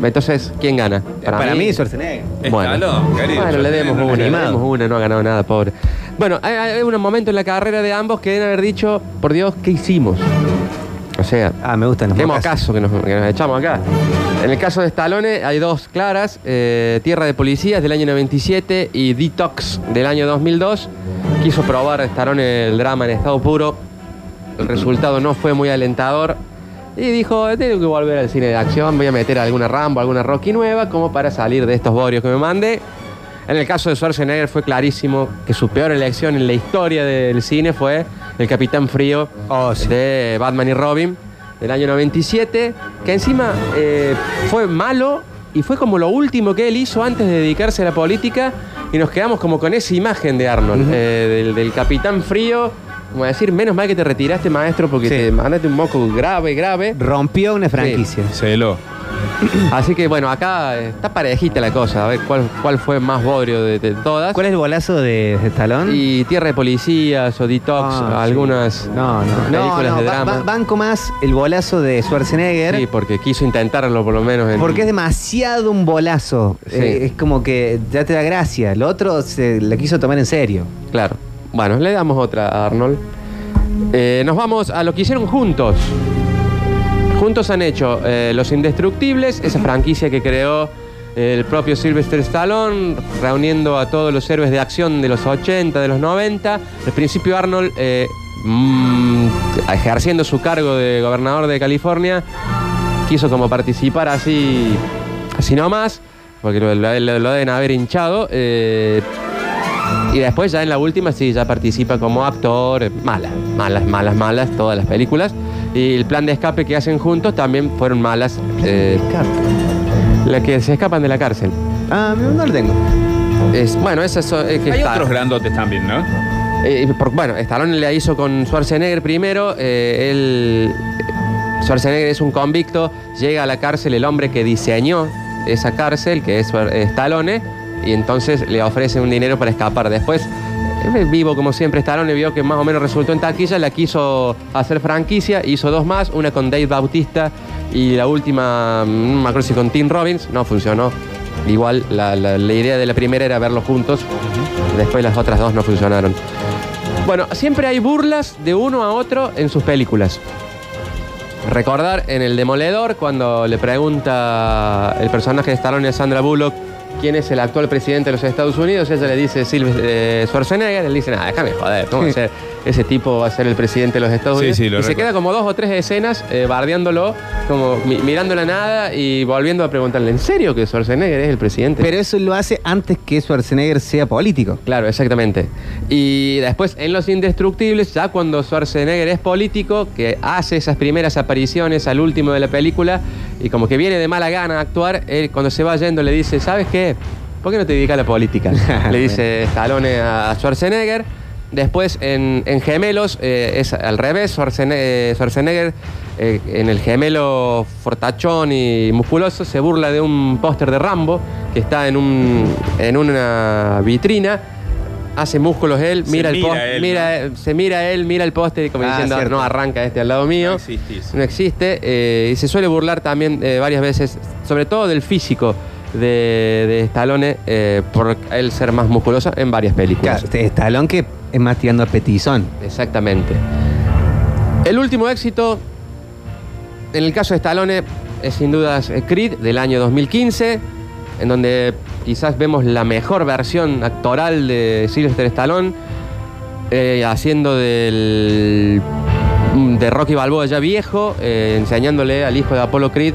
Entonces, 0.02 0.52
¿quién 0.60 0.78
gana? 0.78 1.02
Para, 1.24 1.56
mí, 1.56 1.72
Schwarzenegger. 1.74 2.24
Bueno, 2.50 3.16
querido, 3.16 3.42
bueno 3.44 3.58
le 3.58 3.72
demos 3.72 3.98
una, 3.98 4.16
le 4.16 4.30
demos 4.32 4.62
una, 4.62 4.88
no 4.88 4.96
ha 4.96 5.00
ganado 5.00 5.24
nada, 5.24 5.44
pobre. 5.44 5.74
Bueno, 6.18 6.40
hay, 6.42 6.56
hay 6.56 6.82
un 6.82 6.96
momento 7.02 7.32
en 7.32 7.36
la 7.36 7.44
carrera 7.44 7.82
de 7.82 7.94
ambos 7.94 8.20
que 8.20 8.32
deben 8.32 8.48
haber 8.48 8.62
dicho, 8.62 9.02
por 9.22 9.34
Dios, 9.34 9.54
¿qué 9.64 9.72
hicimos? 9.72 10.18
O 11.20 11.24
sea, 11.24 11.52
Ah, 11.64 11.76
me 11.76 11.86
gustan 11.86 12.10
los 12.10 12.18
Qué 12.18 12.26
mocas. 12.26 12.44
caso 12.44 12.74
que 12.74 12.80
nos, 12.80 12.92
que 13.04 13.14
nos 13.16 13.30
echamos 13.30 13.60
acá. 13.60 13.80
En 14.44 14.50
el 14.50 14.58
caso 14.58 14.80
de 14.82 14.88
Stallone 14.88 15.44
hay 15.44 15.60
dos 15.60 15.90
claras, 15.92 16.40
eh, 16.46 17.02
Tierra 17.04 17.26
de 17.26 17.34
Policías 17.34 17.84
del 17.84 17.92
año 17.92 18.06
97 18.06 18.92
y 18.94 19.14
Detox 19.14 19.82
del 19.94 20.06
año 20.06 20.26
2002. 20.28 20.88
Quiso 21.44 21.62
probar 21.64 22.00
Stallone 22.02 22.68
el 22.68 22.78
drama 22.78 23.04
en 23.06 23.12
estado 23.12 23.40
puro, 23.42 23.76
el 24.58 24.68
resultado 24.68 25.20
no 25.20 25.34
fue 25.34 25.54
muy 25.54 25.70
alentador 25.70 26.38
y 27.00 27.12
dijo, 27.12 27.48
tengo 27.58 27.80
que 27.80 27.86
volver 27.86 28.18
al 28.20 28.30
cine 28.30 28.48
de 28.48 28.56
acción, 28.56 28.98
voy 28.98 29.08
a 29.08 29.12
meter 29.12 29.40
alguna 29.40 29.68
Rambo, 29.68 30.00
alguna 30.00 30.22
Rocky 30.24 30.52
nueva 30.54 30.90
como 30.90 31.12
para 31.12 31.32
salir 31.32 31.66
de 31.66 31.74
estos 31.74 31.94
borios 31.94 32.22
que 32.22 32.30
me 32.30 32.38
mandé. 32.38 32.80
En 33.48 33.58
el 33.58 33.66
caso 33.66 33.90
de 33.90 33.96
Schwarzenegger 33.96 34.48
fue 34.48 34.62
clarísimo 34.62 35.28
que 35.48 35.54
su 35.54 35.70
peor 35.70 35.92
elección 35.92 36.36
en 36.36 36.46
la 36.46 36.54
historia 36.54 37.04
del 37.04 37.42
cine 37.42 37.74
fue 37.74 38.06
el 38.38 38.48
Capitán 38.48 38.88
Frío 38.88 39.28
Oh, 39.48 39.74
sí. 39.74 39.88
de 39.88 40.38
Batman 40.40 40.68
y 40.68 40.74
Robin 40.74 41.18
del 41.60 41.72
año 41.72 41.88
97, 41.88 42.74
que 43.04 43.14
encima 43.14 43.52
eh, 43.76 44.14
fue 44.50 44.68
malo 44.68 45.24
y 45.54 45.64
fue 45.64 45.78
como 45.78 45.98
lo 45.98 46.10
último 46.10 46.54
que 46.54 46.68
él 46.68 46.78
hizo 46.78 47.04
antes 47.04 47.26
de 47.26 47.34
dedicarse 47.34 47.82
a 47.82 47.86
la 47.86 47.92
política 47.92 48.54
y 48.94 48.98
nos 48.98 49.10
quedamos 49.10 49.40
como 49.40 49.60
con 49.60 49.74
esa 49.74 49.94
imagen 49.96 50.38
de 50.38 50.48
Arnold, 50.48 50.88
eh, 50.94 51.44
del, 51.44 51.56
del 51.56 51.74
Capitán 51.74 52.22
Frío, 52.22 52.72
como 53.12 53.26
decir, 53.26 53.52
menos 53.52 53.76
mal 53.76 53.88
que 53.88 53.96
te 53.96 54.04
retiraste 54.04 54.50
maestro 54.50 54.88
porque 54.90 55.08
Sí. 55.10 55.16
te 55.16 55.32
mandaste 55.32 55.68
un 55.68 55.74
moco 55.74 56.08
grave, 56.14 56.54
grave. 56.54 56.96
Rompió 56.98 57.56
una 57.56 57.70
franquicia. 57.70 58.24
Celo. 58.32 58.78
Así 59.72 59.96
que 59.96 60.08
bueno, 60.08 60.30
acá 60.30 60.78
eh, 60.80 60.90
está 60.90 61.12
parejita 61.14 61.60
la 61.60 61.72
cosa, 61.72 62.06
a 62.06 62.08
ver 62.10 62.20
cuál, 62.22 62.48
cuál 62.62 62.78
fue 62.78 63.00
más 63.00 63.24
bodrio 63.24 63.64
de, 63.64 63.80
de 63.80 63.92
todas. 63.96 64.34
¿Cuál 64.34 64.46
es 64.48 64.52
el 64.52 64.58
golazo 64.58 64.96
de, 65.02 65.38
de 65.42 65.48
Stallone? 65.48 65.92
Y 65.94 66.24
Tierra 66.26 66.48
de 66.48 66.54
Policías 66.54 67.40
o 67.42 67.48
Detox, 67.48 67.96
Ah, 67.96 68.24
sí. 68.26 68.30
algunas 68.32 68.90
No, 68.96 69.22
no. 69.24 69.26
películas 69.46 69.84
no, 69.84 69.90
no, 69.96 70.02
de 70.02 70.04
ba- 70.08 70.12
drama. 70.16 70.32
ba- 70.38 70.44
banco 70.44 70.76
más 70.78 71.12
el 71.22 71.34
bolazo 71.34 71.82
de 71.82 72.02
Schwarzenegger. 72.04 72.76
Sí, 72.78 72.88
porque 72.88 73.20
quiso 73.20 73.46
intentarlo 73.46 74.04
por 74.04 74.14
lo 74.14 74.24
menos 74.24 74.50
en... 74.52 74.60
Porque 74.60 74.82
es 74.82 74.88
demasiado 74.88 75.72
un 75.72 75.86
bolazo. 75.86 76.58
Sí. 76.68 76.76
Eh, 76.78 77.06
es 77.08 77.12
como 77.14 77.42
que 77.44 77.80
ya 77.92 78.06
te 78.06 78.14
da 78.14 78.22
gracia. 78.22 78.72
El 78.74 78.84
otro 78.84 79.22
se 79.22 79.60
la 79.62 79.76
quiso 79.78 80.00
tomar 80.00 80.18
en 80.20 80.26
serio. 80.26 80.66
Claro. 80.92 81.16
Bueno, 81.52 81.78
le 81.78 81.92
damos 81.92 82.18
otra 82.18 82.48
a 82.50 82.66
Arnold. 82.68 82.98
Eh, 83.94 84.24
nos 84.26 84.36
vamos 84.36 84.70
a 84.70 84.84
lo 84.84 84.94
que 84.94 85.02
hicieron 85.02 85.26
juntos. 85.28 85.76
Juntos 87.20 87.50
han 87.50 87.62
hecho 87.62 88.00
eh, 88.06 88.32
Los 88.34 88.52
Indestructibles, 88.52 89.42
esa 89.44 89.60
franquicia 89.60 90.10
que 90.10 90.22
creó 90.22 90.70
eh, 91.16 91.36
el 91.38 91.46
propio 91.46 91.76
Sylvester 91.76 92.20
Stallone, 92.22 92.96
reuniendo 93.22 93.78
a 93.78 93.90
todos 93.90 94.14
los 94.14 94.30
héroes 94.30 94.52
de 94.52 94.60
acción 94.60 95.02
de 95.02 95.10
los 95.10 95.26
80, 95.26 95.80
de 95.82 95.88
los 95.88 96.00
90. 96.00 96.54
Al 96.56 96.92
principio 96.94 97.36
Arnold, 97.38 97.72
eh, 97.78 98.08
mm, 98.46 99.28
ejerciendo 99.74 100.24
su 100.24 100.40
cargo 100.42 100.76
de 100.76 101.02
gobernador 101.02 101.48
de 101.48 101.60
California, 101.60 102.24
quiso 103.10 103.30
como 103.30 103.50
participar 103.50 104.08
así, 104.08 104.74
así 105.38 105.56
nomás, 105.56 106.00
porque 106.42 106.60
lo, 106.60 106.74
lo- 106.76 107.00
lo- 107.00 107.20
lo 107.20 107.32
deben 107.32 107.50
haber 107.50 107.72
hinchado. 107.72 108.30
Y 110.14 110.20
después 110.20 110.52
ya 110.52 110.64
en 110.64 110.70
la 110.70 110.78
última 110.78 111.12
sí, 111.12 111.32
ya 111.34 111.46
participa 111.46 111.98
como 112.00 112.26
actor. 112.26 112.90
Malas, 113.04 113.32
malas, 113.58 113.86
malas, 113.86 114.16
malas, 114.16 114.50
todas 114.58 114.78
las 114.78 114.86
películas. 114.88 115.34
Y 115.74 115.94
el 115.96 116.06
plan 116.06 116.26
de 116.26 116.32
escape 116.34 116.66
que 116.66 116.76
hacen 116.76 116.98
juntos 116.98 117.36
también 117.36 117.72
fueron 117.78 118.02
malas. 118.02 118.40
eh, 118.64 119.00
la 120.26 120.42
que 120.42 120.60
se 120.62 120.74
escapan 120.74 121.02
de 121.02 121.08
la 121.08 121.18
cárcel. 121.18 121.50
Ah, 121.92 122.16
no, 122.18 122.46
lo 122.46 122.52
tengo. 122.54 122.74
Es, 123.54 123.76
bueno, 123.78 124.04
esas 124.04 124.26
son... 124.26 124.48
es 124.50 124.60
que 124.62 124.72
Hay 124.72 124.80
está- 124.80 124.94
otros 124.94 125.10
grandotes 125.10 125.54
también, 125.56 125.88
¿no? 125.88 126.04
eh, 126.66 126.92
por- 127.00 127.12
bueno, 127.12 127.36
Stallone 127.38 127.80
la 127.80 127.92
hizo 127.94 128.16
con 128.16 128.46
Schwarzenegger 128.46 129.02
primero. 129.02 129.56
eh, 129.58 130.10
él, 130.12 130.74
Schwarzenegger 131.64 132.10
es 132.10 132.20
un 132.22 132.32
convicto, 132.32 132.92
llega 133.20 133.44
a 133.44 133.46
la 133.46 133.58
cárcel 133.58 133.94
el 133.94 134.06
hombre 134.06 134.30
que 134.30 134.44
diseñó 134.44 135.08
esa 135.48 135.72
cárcel, 135.72 136.22
que 136.22 136.40
es 136.40 136.52
eh, 136.54 136.84
Stallone, 136.90 137.42
y 137.86 137.94
entonces 137.94 138.48
le 138.50 138.62
ofrece 138.64 139.00
un 139.02 139.10
dinero 139.10 139.38
para 139.40 139.52
escapar. 139.52 139.90
Después, 139.90 140.22
eh, 140.24 141.06
vivo 141.10 141.36
como 141.36 141.54
siempre, 141.54 141.80
Stallone 141.82 142.14
vio 142.14 142.34
que 142.34 142.44
más 142.44 142.58
o 142.58 142.64
menos 142.64 142.82
resultó 142.82 143.12
en 143.14 143.20
taquilla, 143.20 143.60
la 143.60 143.70
quiso 143.70 144.36
hacer 144.54 144.80
franquicia, 144.80 145.42
hizo 145.46 145.72
dos 145.72 145.86
más, 145.86 146.10
una 146.10 146.32
con 146.32 146.50
Dave 146.50 146.66
Bautista 146.68 147.32
y 147.74 147.96
la 147.96 148.08
última, 148.08 148.84
mm, 148.86 149.14
no 149.16 149.22
me 149.22 149.30
acuerdo 149.30 149.48
si 149.48 149.54
con 149.54 149.70
Tim 149.70 149.90
Robbins, 149.90 150.30
no 150.32 150.44
funcionó. 150.46 150.92
Igual 151.48 151.86
la, 151.90 152.16
la- 152.16 152.38
idea 152.54 152.78
de 152.78 152.86
la 152.86 152.94
primera 152.94 153.24
era 153.26 153.40
verlos 153.40 153.64
juntos, 153.64 154.02
después 154.78 155.04
las 155.04 155.18
otras 155.18 155.40
dos 155.40 155.54
no 155.54 155.64
funcionaron. 155.64 156.14
Bueno, 157.08 157.28
siempre 157.32 157.66
hay 157.66 157.80
burlas 157.80 158.36
de 158.44 158.54
uno 158.54 158.84
a 158.84 158.94
otro 158.94 159.32
en 159.36 159.50
sus 159.50 159.64
películas. 159.64 160.20
Recordar 161.50 162.04
en 162.08 162.22
El 162.22 162.36
Demoledor, 162.36 162.98
cuando 162.98 163.48
le 163.48 163.58
pregunta 163.58 164.96
el 165.00 165.10
personaje 165.10 165.52
de 165.52 165.56
Stallone 165.56 165.88
a 165.88 165.94
Sandra 165.94 166.22
Bullock 166.22 166.54
quién 167.02 167.16
es 167.16 167.30
el 167.32 167.40
actual 167.40 167.70
presidente 167.70 168.10
de 168.10 168.14
los 168.18 168.24
Estados 168.24 168.58
Unidos, 168.58 168.90
ella 168.90 169.08
le 169.08 169.16
dice 169.16 169.46
Sylvester 169.46 169.84
eh, 169.86 170.24
Schwarzenegger, 170.28 170.86
él 170.86 170.94
dice, 170.94 171.12
nada, 171.12 171.28
déjame 171.28 171.52
joder, 171.52 171.86
¿cómo 171.88 172.04
va 172.04 172.10
a 172.10 172.14
ser? 172.14 172.30
ese 172.66 172.84
tipo 172.84 173.20
va 173.20 173.28
a 173.28 173.32
ser 173.32 173.48
el 173.48 173.56
presidente 173.56 173.96
de 173.96 174.00
los 174.02 174.12
Estados 174.12 174.40
Sí, 174.40 174.44
Unidos? 174.46 174.58
sí, 174.58 174.70
lo 174.70 174.80
y 174.82 174.84
se 174.84 174.94
queda 174.96 175.14
como 175.14 175.32
dos 175.32 175.44
o 175.44 175.54
tres 175.56 175.70
escenas 175.72 176.26
eh, 176.30 176.46
bardeándolo, 176.48 177.16
como 177.48 177.78
mi- 177.86 178.00
mirando 178.00 178.36
la 178.36 178.44
nada 178.44 178.94
y 178.94 179.24
volviendo 179.24 179.64
a 179.64 179.70
preguntarle, 179.70 180.12
¿en 180.12 180.20
serio 180.20 180.54
que 180.54 180.66
Schwarzenegger 180.68 181.22
es 181.22 181.30
el 181.30 181.38
presidente? 181.38 181.82
Pero 181.82 181.98
eso 181.98 182.20
lo 182.20 182.34
hace 182.34 182.60
antes 182.66 182.98
que 183.06 183.20
Schwarzenegger 183.22 183.80
sea 183.80 184.06
político. 184.08 184.60
Claro, 184.66 184.88
exactamente. 184.90 185.46
Y 185.88 186.40
después 186.40 186.76
en 186.78 186.92
Los 186.92 187.08
Indestructibles, 187.08 187.94
ya 187.94 188.10
cuando 188.10 188.44
Schwarzenegger 188.44 189.08
es 189.08 189.20
político, 189.20 189.88
que 189.96 190.18
hace 190.22 190.58
esas 190.58 190.76
primeras 190.76 191.16
apariciones 191.16 191.88
al 191.88 192.02
último 192.02 192.34
de 192.34 192.42
la 192.42 192.50
película 192.50 193.00
y 193.40 193.50
como 193.50 193.68
que 193.68 193.78
viene 193.78 193.98
de 193.98 194.08
mala 194.08 194.30
gana 194.30 194.58
a 194.58 194.62
actuar, 194.62 195.04
él 195.08 195.32
cuando 195.32 195.50
se 195.50 195.64
va 195.64 195.76
yendo 195.76 196.04
le 196.04 196.12
dice, 196.12 196.40
¿sabes 196.40 196.68
qué? 196.72 196.96
¿Por 197.42 197.52
qué 197.52 197.58
no 197.58 197.66
te 197.66 197.74
dedicas 197.74 197.94
a 197.94 197.98
la 197.98 198.06
política? 198.06 198.52
le 198.92 198.98
dice 198.98 199.44
Stallone 199.44 200.00
a 200.00 200.36
Schwarzenegger. 200.36 201.06
Después 201.52 201.98
en, 202.02 202.44
en 202.46 202.62
Gemelos 202.62 203.18
eh, 203.22 203.54
es 203.56 203.74
al 203.74 203.98
revés, 203.98 204.32
Schwarzenegger, 204.32 205.16
Schwarzenegger, 205.16 205.74
eh, 206.22 206.42
en 206.48 206.68
el 206.68 206.82
gemelo 206.82 207.66
fortachón 207.82 208.52
y 208.52 208.92
musculoso 208.92 209.46
se 209.46 209.62
burla 209.62 209.90
de 209.90 210.02
un 210.02 210.40
póster 210.42 210.70
de 210.70 210.78
Rambo 210.78 211.22
que 211.54 211.62
está 211.62 211.88
en, 211.88 211.96
un, 211.96 212.44
en 212.78 212.98
una 212.98 213.80
vitrina, 213.86 214.38
hace 215.22 215.40
músculos 215.40 215.80
él, 215.82 216.06
Se 216.06 216.12
mira 216.12 216.30
el 216.30 216.36
mira 216.38 216.48
póster, 216.50 216.68
él, 216.70 216.82
mira, 216.82 217.30
se 217.36 217.54
mira 217.54 217.90
él, 217.92 218.06
mira 218.06 218.24
el 218.24 218.34
póster 218.34 218.66
y 218.66 218.70
como 218.70 218.84
Ah, 218.86 218.90
diciendo, 218.92 219.16
cierto. 219.16 219.36
no 219.36 219.42
arranca 219.42 219.84
este 219.84 220.00
al 220.00 220.08
lado 220.08 220.26
mío. 220.26 220.52
No 220.52 220.56
existe 220.56 220.98
eso. 220.98 221.18
No 221.18 221.24
existe. 221.24 221.80
eh, 221.82 222.30
y 222.32 222.36
se 222.36 222.48
suele 222.48 222.68
burlar 222.68 223.02
también 223.02 223.40
eh, 223.44 223.60
varias 223.60 223.82
veces, 223.82 224.18
sobre 224.48 224.66
todo 224.66 224.88
del 224.88 225.02
físico 225.02 225.56
de, 225.94 226.66
de 226.68 226.82
Stallone, 226.86 227.38
eh, 227.48 227.82
por 227.94 228.16
él 228.32 228.52
ser 228.52 228.72
más 228.72 228.88
musculoso 228.88 229.32
en 229.36 229.50
varias 229.52 229.74
películas. 229.74 230.22
Claro, 230.22 230.26
este 230.26 230.46
Stallone 230.46 230.88
que 230.88 231.06
es 231.32 231.40
más 231.40 231.58
tirando 231.58 231.84
a 231.84 231.86
petizón. 231.86 232.46
Exactamente. 232.64 233.34
El 234.66 234.78
último 234.78 235.08
éxito, 235.10 235.58
en 236.94 237.04
el 237.04 237.14
caso 237.14 237.34
de 237.34 237.38
Stallone, 237.38 237.84
es 238.22 238.34
sin 238.36 238.52
dudas 238.52 238.92
Creed 239.08 239.38
del 239.38 239.58
año 239.58 239.80
2015, 239.80 240.60
en 241.20 241.28
donde 241.28 241.74
quizás 242.06 242.38
vemos 242.38 242.64
la 242.64 242.84
mejor 242.84 243.26
versión 243.26 243.84
actoral 243.84 244.48
de 244.48 244.88
Sylvester 244.90 245.26
Stallone, 245.28 245.74
eh, 246.72 247.04
haciendo 247.06 247.56
del 247.56 248.82
de 249.80 249.90
Rocky 249.90 250.16
Balboa 250.16 250.46
ya 250.46 250.60
viejo, 250.60 251.16
eh, 251.20 251.56
enseñándole 251.60 252.24
al 252.24 252.38
hijo 252.38 252.54
de 252.54 252.62
Apollo 252.62 252.92
Creed 252.92 253.14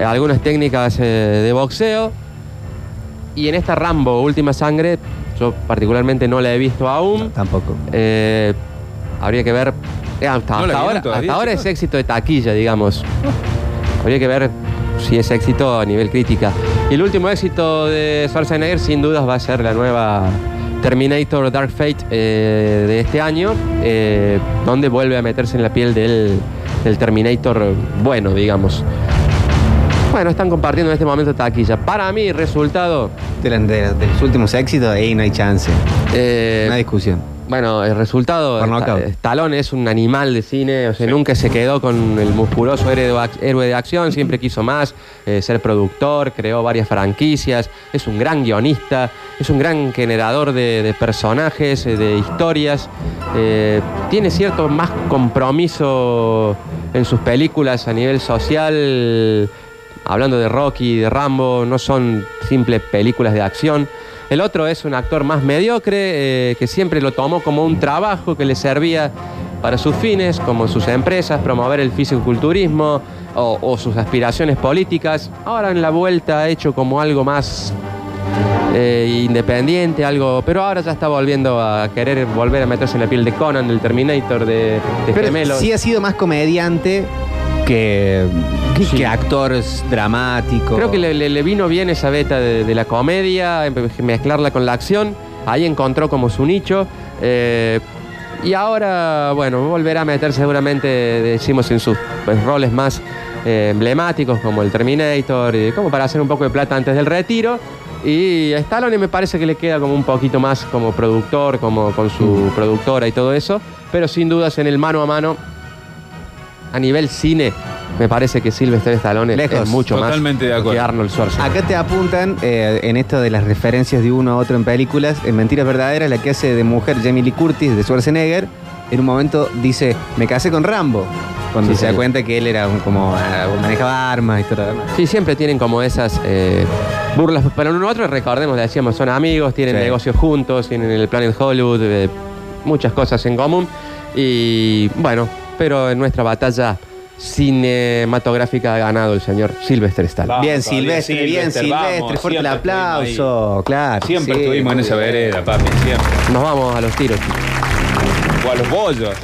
eh, 0.00 0.04
algunas 0.04 0.40
técnicas 0.40 0.98
eh, 0.98 1.04
de 1.44 1.52
boxeo. 1.52 2.12
Y 3.36 3.48
en 3.48 3.54
esta 3.54 3.74
Rambo, 3.74 4.22
Última 4.22 4.52
Sangre, 4.52 4.98
yo 5.38 5.52
particularmente 5.66 6.26
no 6.28 6.40
la 6.40 6.54
he 6.54 6.58
visto 6.58 6.88
aún. 6.88 7.30
Tampoco. 7.30 7.74
Eh, 7.92 8.54
habría 9.20 9.42
que 9.44 9.52
ver. 9.52 9.74
eh, 10.20 10.28
hasta, 10.28 10.60
¿No 10.60 10.66
la 10.66 10.74
hasta 10.74 10.78
vieron 10.78 10.78
ahora, 10.88 11.02
todavía, 11.02 11.30
hasta 11.32 11.38
ahora 11.40 11.52
es 11.52 11.66
éxito 11.66 11.96
de 11.96 12.04
taquilla, 12.04 12.52
digamos. 12.52 13.04
Habría 14.00 14.18
que 14.18 14.28
ver 14.28 14.50
si 14.98 15.18
es 15.18 15.30
éxito 15.30 15.80
a 15.80 15.84
nivel 15.84 16.10
crítica. 16.10 16.52
Y 16.90 16.94
el 16.94 17.02
último 17.02 17.28
éxito 17.28 17.86
de 17.86 18.26
Schwarzenegger, 18.28 18.78
sin 18.78 19.02
dudas, 19.02 19.26
va 19.26 19.34
a 19.34 19.40
ser 19.40 19.60
la 19.62 19.72
nueva 19.72 20.28
Terminator 20.82 21.50
Dark 21.50 21.70
Fate 21.70 21.96
eh, 22.10 22.84
de 22.86 23.00
este 23.00 23.20
año, 23.20 23.52
eh, 23.82 24.38
donde 24.66 24.88
vuelve 24.88 25.16
a 25.16 25.22
meterse 25.22 25.56
en 25.56 25.62
la 25.62 25.72
piel 25.72 25.94
del, 25.94 26.38
del 26.84 26.98
Terminator 26.98 27.72
bueno, 28.02 28.32
digamos. 28.34 28.84
Bueno, 30.12 30.30
están 30.30 30.48
compartiendo 30.48 30.92
en 30.92 30.94
este 30.94 31.04
momento 31.06 31.34
taquilla. 31.34 31.76
Para 31.78 32.12
mí, 32.12 32.30
resultado. 32.30 33.10
De, 33.42 33.50
la- 33.50 33.58
de- 33.58 33.94
de 33.94 34.06
los 34.06 34.22
últimos 34.22 34.54
éxitos, 34.54 34.88
ahí 34.88 35.14
no 35.14 35.22
hay 35.22 35.30
chance. 35.30 35.70
eh, 36.14 36.66
No 36.68 36.74
hay 36.74 36.82
discusión. 36.82 37.18
Bueno, 37.54 37.84
el 37.84 37.94
resultado, 37.94 38.60
Stallone 38.98 39.60
es 39.60 39.72
un 39.72 39.86
animal 39.86 40.34
de 40.34 40.42
cine, 40.42 40.88
o 40.88 40.94
sea, 40.94 41.06
nunca 41.06 41.36
se 41.36 41.50
quedó 41.50 41.80
con 41.80 42.18
el 42.18 42.30
musculoso 42.30 42.90
héroe 42.90 43.66
de, 43.68 43.74
acción, 43.74 44.10
siempre 44.10 44.40
quiso 44.40 44.64
más, 44.64 44.92
eh, 45.24 45.40
ser 45.40 45.60
productor, 45.60 46.32
creó 46.32 46.64
varias 46.64 46.88
franquicias, 46.88 47.70
es 47.92 48.08
un 48.08 48.18
gran 48.18 48.42
guionista, 48.42 49.08
es 49.38 49.50
un 49.50 49.60
gran 49.60 49.92
generador 49.92 50.52
de, 50.52 50.82
de 50.82 50.94
personajes, 50.94 51.86
eh, 51.86 51.96
de 51.96 52.18
historias, 52.18 52.90
eh, 53.36 53.80
tiene 54.10 54.32
cierto 54.32 54.68
más 54.68 54.90
compromiso 55.08 56.56
en 56.92 57.04
sus 57.04 57.20
películas 57.20 57.86
a 57.86 57.92
nivel 57.92 58.18
social, 58.18 59.48
hablando 60.04 60.38
de 60.40 60.48
Rocky, 60.48 60.98
de 60.98 61.08
Rambo, 61.08 61.64
no 61.64 61.78
son 61.78 62.26
simples 62.48 62.82
películas 62.90 63.32
de 63.32 63.42
acción. 63.42 63.88
El 64.30 64.40
otro 64.40 64.66
es 64.66 64.84
un 64.84 64.94
actor 64.94 65.22
más 65.24 65.42
mediocre 65.42 65.96
eh, 66.50 66.56
que 66.58 66.66
siempre 66.66 67.00
lo 67.00 67.12
tomó 67.12 67.40
como 67.40 67.64
un 67.64 67.78
trabajo 67.78 68.36
que 68.36 68.44
le 68.44 68.54
servía 68.54 69.10
para 69.62 69.78
sus 69.78 69.94
fines, 69.96 70.40
como 70.40 70.68
sus 70.68 70.88
empresas, 70.88 71.40
promover 71.40 71.80
el 71.80 71.90
fisiculturismo 71.90 73.00
o, 73.34 73.58
o 73.60 73.78
sus 73.78 73.96
aspiraciones 73.96 74.56
políticas. 74.56 75.30
Ahora 75.44 75.70
en 75.70 75.80
la 75.80 75.90
vuelta 75.90 76.40
ha 76.40 76.48
hecho 76.48 76.74
como 76.74 77.00
algo 77.00 77.24
más 77.24 77.72
eh, 78.74 79.22
independiente, 79.24 80.04
algo, 80.04 80.42
pero 80.44 80.62
ahora 80.64 80.80
ya 80.80 80.92
está 80.92 81.08
volviendo 81.08 81.60
a 81.60 81.88
querer 81.94 82.26
volver 82.26 82.62
a 82.62 82.66
meterse 82.66 82.96
en 82.96 83.02
la 83.02 83.06
piel 83.08 83.24
de 83.24 83.32
Conan, 83.32 83.68
del 83.68 83.80
Terminator, 83.80 84.44
de, 84.44 84.54
de 84.54 84.80
Pero 85.14 85.26
Gemelos. 85.28 85.58
sí 85.58 85.72
ha 85.72 85.78
sido 85.78 86.00
más 86.00 86.14
comediante 86.14 87.04
que, 87.66 88.26
que, 88.76 88.84
Sí. 88.90 88.96
que 88.96 89.06
actor 89.06 89.54
dramático. 89.90 90.76
Creo 90.76 90.90
que 90.90 90.98
le, 90.98 91.14
le- 91.14 91.28
le 91.28 91.42
vino 91.42 91.68
bien 91.68 91.90
esa 91.90 92.10
beta 92.10 92.38
de, 92.38 92.64
de 92.64 92.74
la 92.74 92.84
comedia, 92.84 93.62
mezclarla 94.02 94.50
con 94.50 94.66
la 94.66 94.72
acción. 94.72 95.14
Ahí 95.46 95.64
encontró 95.64 96.08
como 96.08 96.28
su 96.30 96.44
nicho. 96.46 96.86
eh, 97.20 97.80
y 98.42 98.52
ahora, 98.52 99.32
bueno, 99.34 99.66
volverá 99.68 100.02
a 100.02 100.04
meter 100.04 100.30
seguramente, 100.34 100.86
decimos, 100.86 101.70
en 101.70 101.80
sus 101.80 101.96
pues, 102.26 102.42
roles 102.44 102.70
más 102.72 103.00
eh, 103.46 103.68
emblemáticos, 103.72 104.38
como 104.40 104.60
el 104.62 104.70
Terminator, 104.70 105.54
y 105.54 105.72
como 105.72 105.90
para 105.90 106.04
hacer 106.04 106.20
un 106.20 106.28
poco 106.28 106.44
de 106.44 106.50
plata 106.50 106.76
antes 106.76 106.94
del 106.94 107.06
retiro. 107.06 107.58
Y 108.04 108.52
a 108.52 108.58
Stallone 108.58 108.98
me 108.98 109.08
parece 109.08 109.38
que 109.38 109.46
le 109.46 109.54
queda 109.54 109.80
como 109.80 109.94
un 109.94 110.04
poquito 110.04 110.40
más 110.40 110.64
como 110.64 110.92
productor, 110.92 111.58
como 111.58 111.92
con 111.92 112.10
su 112.10 112.52
productora 112.54 113.08
y 113.08 113.12
todo 113.12 113.32
eso. 113.32 113.62
Pero 113.90 114.08
sin 114.08 114.28
dudas 114.28 114.58
en 114.58 114.66
el 114.66 114.76
mano 114.76 115.00
a 115.00 115.06
mano, 115.06 115.38
a 116.70 116.78
nivel 116.78 117.08
cine, 117.08 117.50
me 117.98 118.08
parece 118.08 118.40
que 118.40 118.50
Sylvester 118.50 118.94
Stallone 118.94 119.36
Lejos. 119.36 119.60
es 119.60 119.68
mucho 119.68 119.94
más 119.96 120.08
Totalmente 120.08 120.46
de 120.46 120.52
acuerdo. 120.54 120.72
que 120.72 120.80
Arnold 120.80 121.10
Schwarzenegger. 121.10 121.58
Acá 121.58 121.66
te 121.66 121.76
apuntan 121.76 122.36
eh, 122.42 122.80
en 122.82 122.96
esto 122.96 123.20
de 123.20 123.30
las 123.30 123.44
referencias 123.44 124.02
de 124.02 124.10
uno 124.10 124.32
a 124.32 124.36
otro 124.36 124.56
en 124.56 124.64
películas, 124.64 125.16
en 125.24 125.36
Mentiras 125.36 125.66
Verdaderas, 125.66 126.10
la 126.10 126.18
que 126.18 126.30
hace 126.30 126.54
de 126.54 126.64
mujer 126.64 126.96
Jamie 127.02 127.22
Lee 127.22 127.32
Curtis 127.32 127.76
de 127.76 127.82
Schwarzenegger, 127.82 128.48
en 128.90 129.00
un 129.00 129.06
momento 129.06 129.48
dice, 129.62 129.96
me 130.16 130.26
casé 130.26 130.50
con 130.50 130.62
Rambo, 130.64 131.06
cuando 131.52 131.72
Sí, 131.72 131.78
se 131.78 131.86
da 131.86 131.92
cuenta 131.94 132.22
que 132.24 132.36
él 132.38 132.46
era 132.48 132.66
un, 132.68 132.80
como, 132.80 133.14
ah, 133.16 133.46
manejaba 133.62 134.12
armas 134.12 134.40
y 134.40 134.44
todo 134.44 134.62
lo 134.62 134.66
demás. 134.66 134.84
Sí, 134.96 135.06
siempre 135.06 135.36
tienen 135.36 135.56
como 135.58 135.80
esas 135.82 136.20
eh, 136.24 136.64
burlas. 137.16 137.44
Pero 137.54 137.72
nosotros 137.72 138.10
recordemos, 138.10 138.56
decíamos, 138.56 138.96
son 138.96 139.08
amigos, 139.08 139.54
tienen 139.54 139.76
Sí. 139.76 139.82
negocios 139.82 140.16
juntos, 140.16 140.68
tienen 140.68 140.90
el 140.90 141.06
Planet 141.08 141.34
Hollywood, 141.38 141.80
eh, 141.82 142.08
muchas 142.64 142.92
cosas 142.92 143.24
en 143.26 143.36
común. 143.36 143.68
Y 144.16 144.88
bueno, 144.96 145.28
pero 145.56 145.90
en 145.90 145.98
nuestra 145.98 146.22
batalla 146.24 146.76
cinematográfica 147.18 148.74
ha 148.74 148.78
ganado 148.78 149.14
el 149.14 149.20
señor 149.20 149.52
Sylvester 149.66 150.04
Stallone. 150.06 150.28
Vamos, 150.28 150.46
bien, 150.46 150.62
Silvestre, 150.62 151.22
bien, 151.24 151.52
Silvestre, 151.52 152.00
vamos, 152.00 152.20
fuerte 152.20 152.38
el 152.40 152.46
aplauso, 152.46 153.62
claro. 153.64 154.06
Siempre 154.06 154.34
sí, 154.34 154.40
estuvimos 154.40 154.72
en 154.72 154.80
esa 154.80 154.96
vereda, 154.96 155.44
papi, 155.44 155.64
siempre. 155.84 156.06
Nos 156.32 156.42
vamos 156.42 156.76
a 156.76 156.80
los 156.80 156.94
tiros. 156.96 157.18
O 158.46 158.50
a 158.50 158.54
los 158.54 158.68
bollos. 158.68 159.14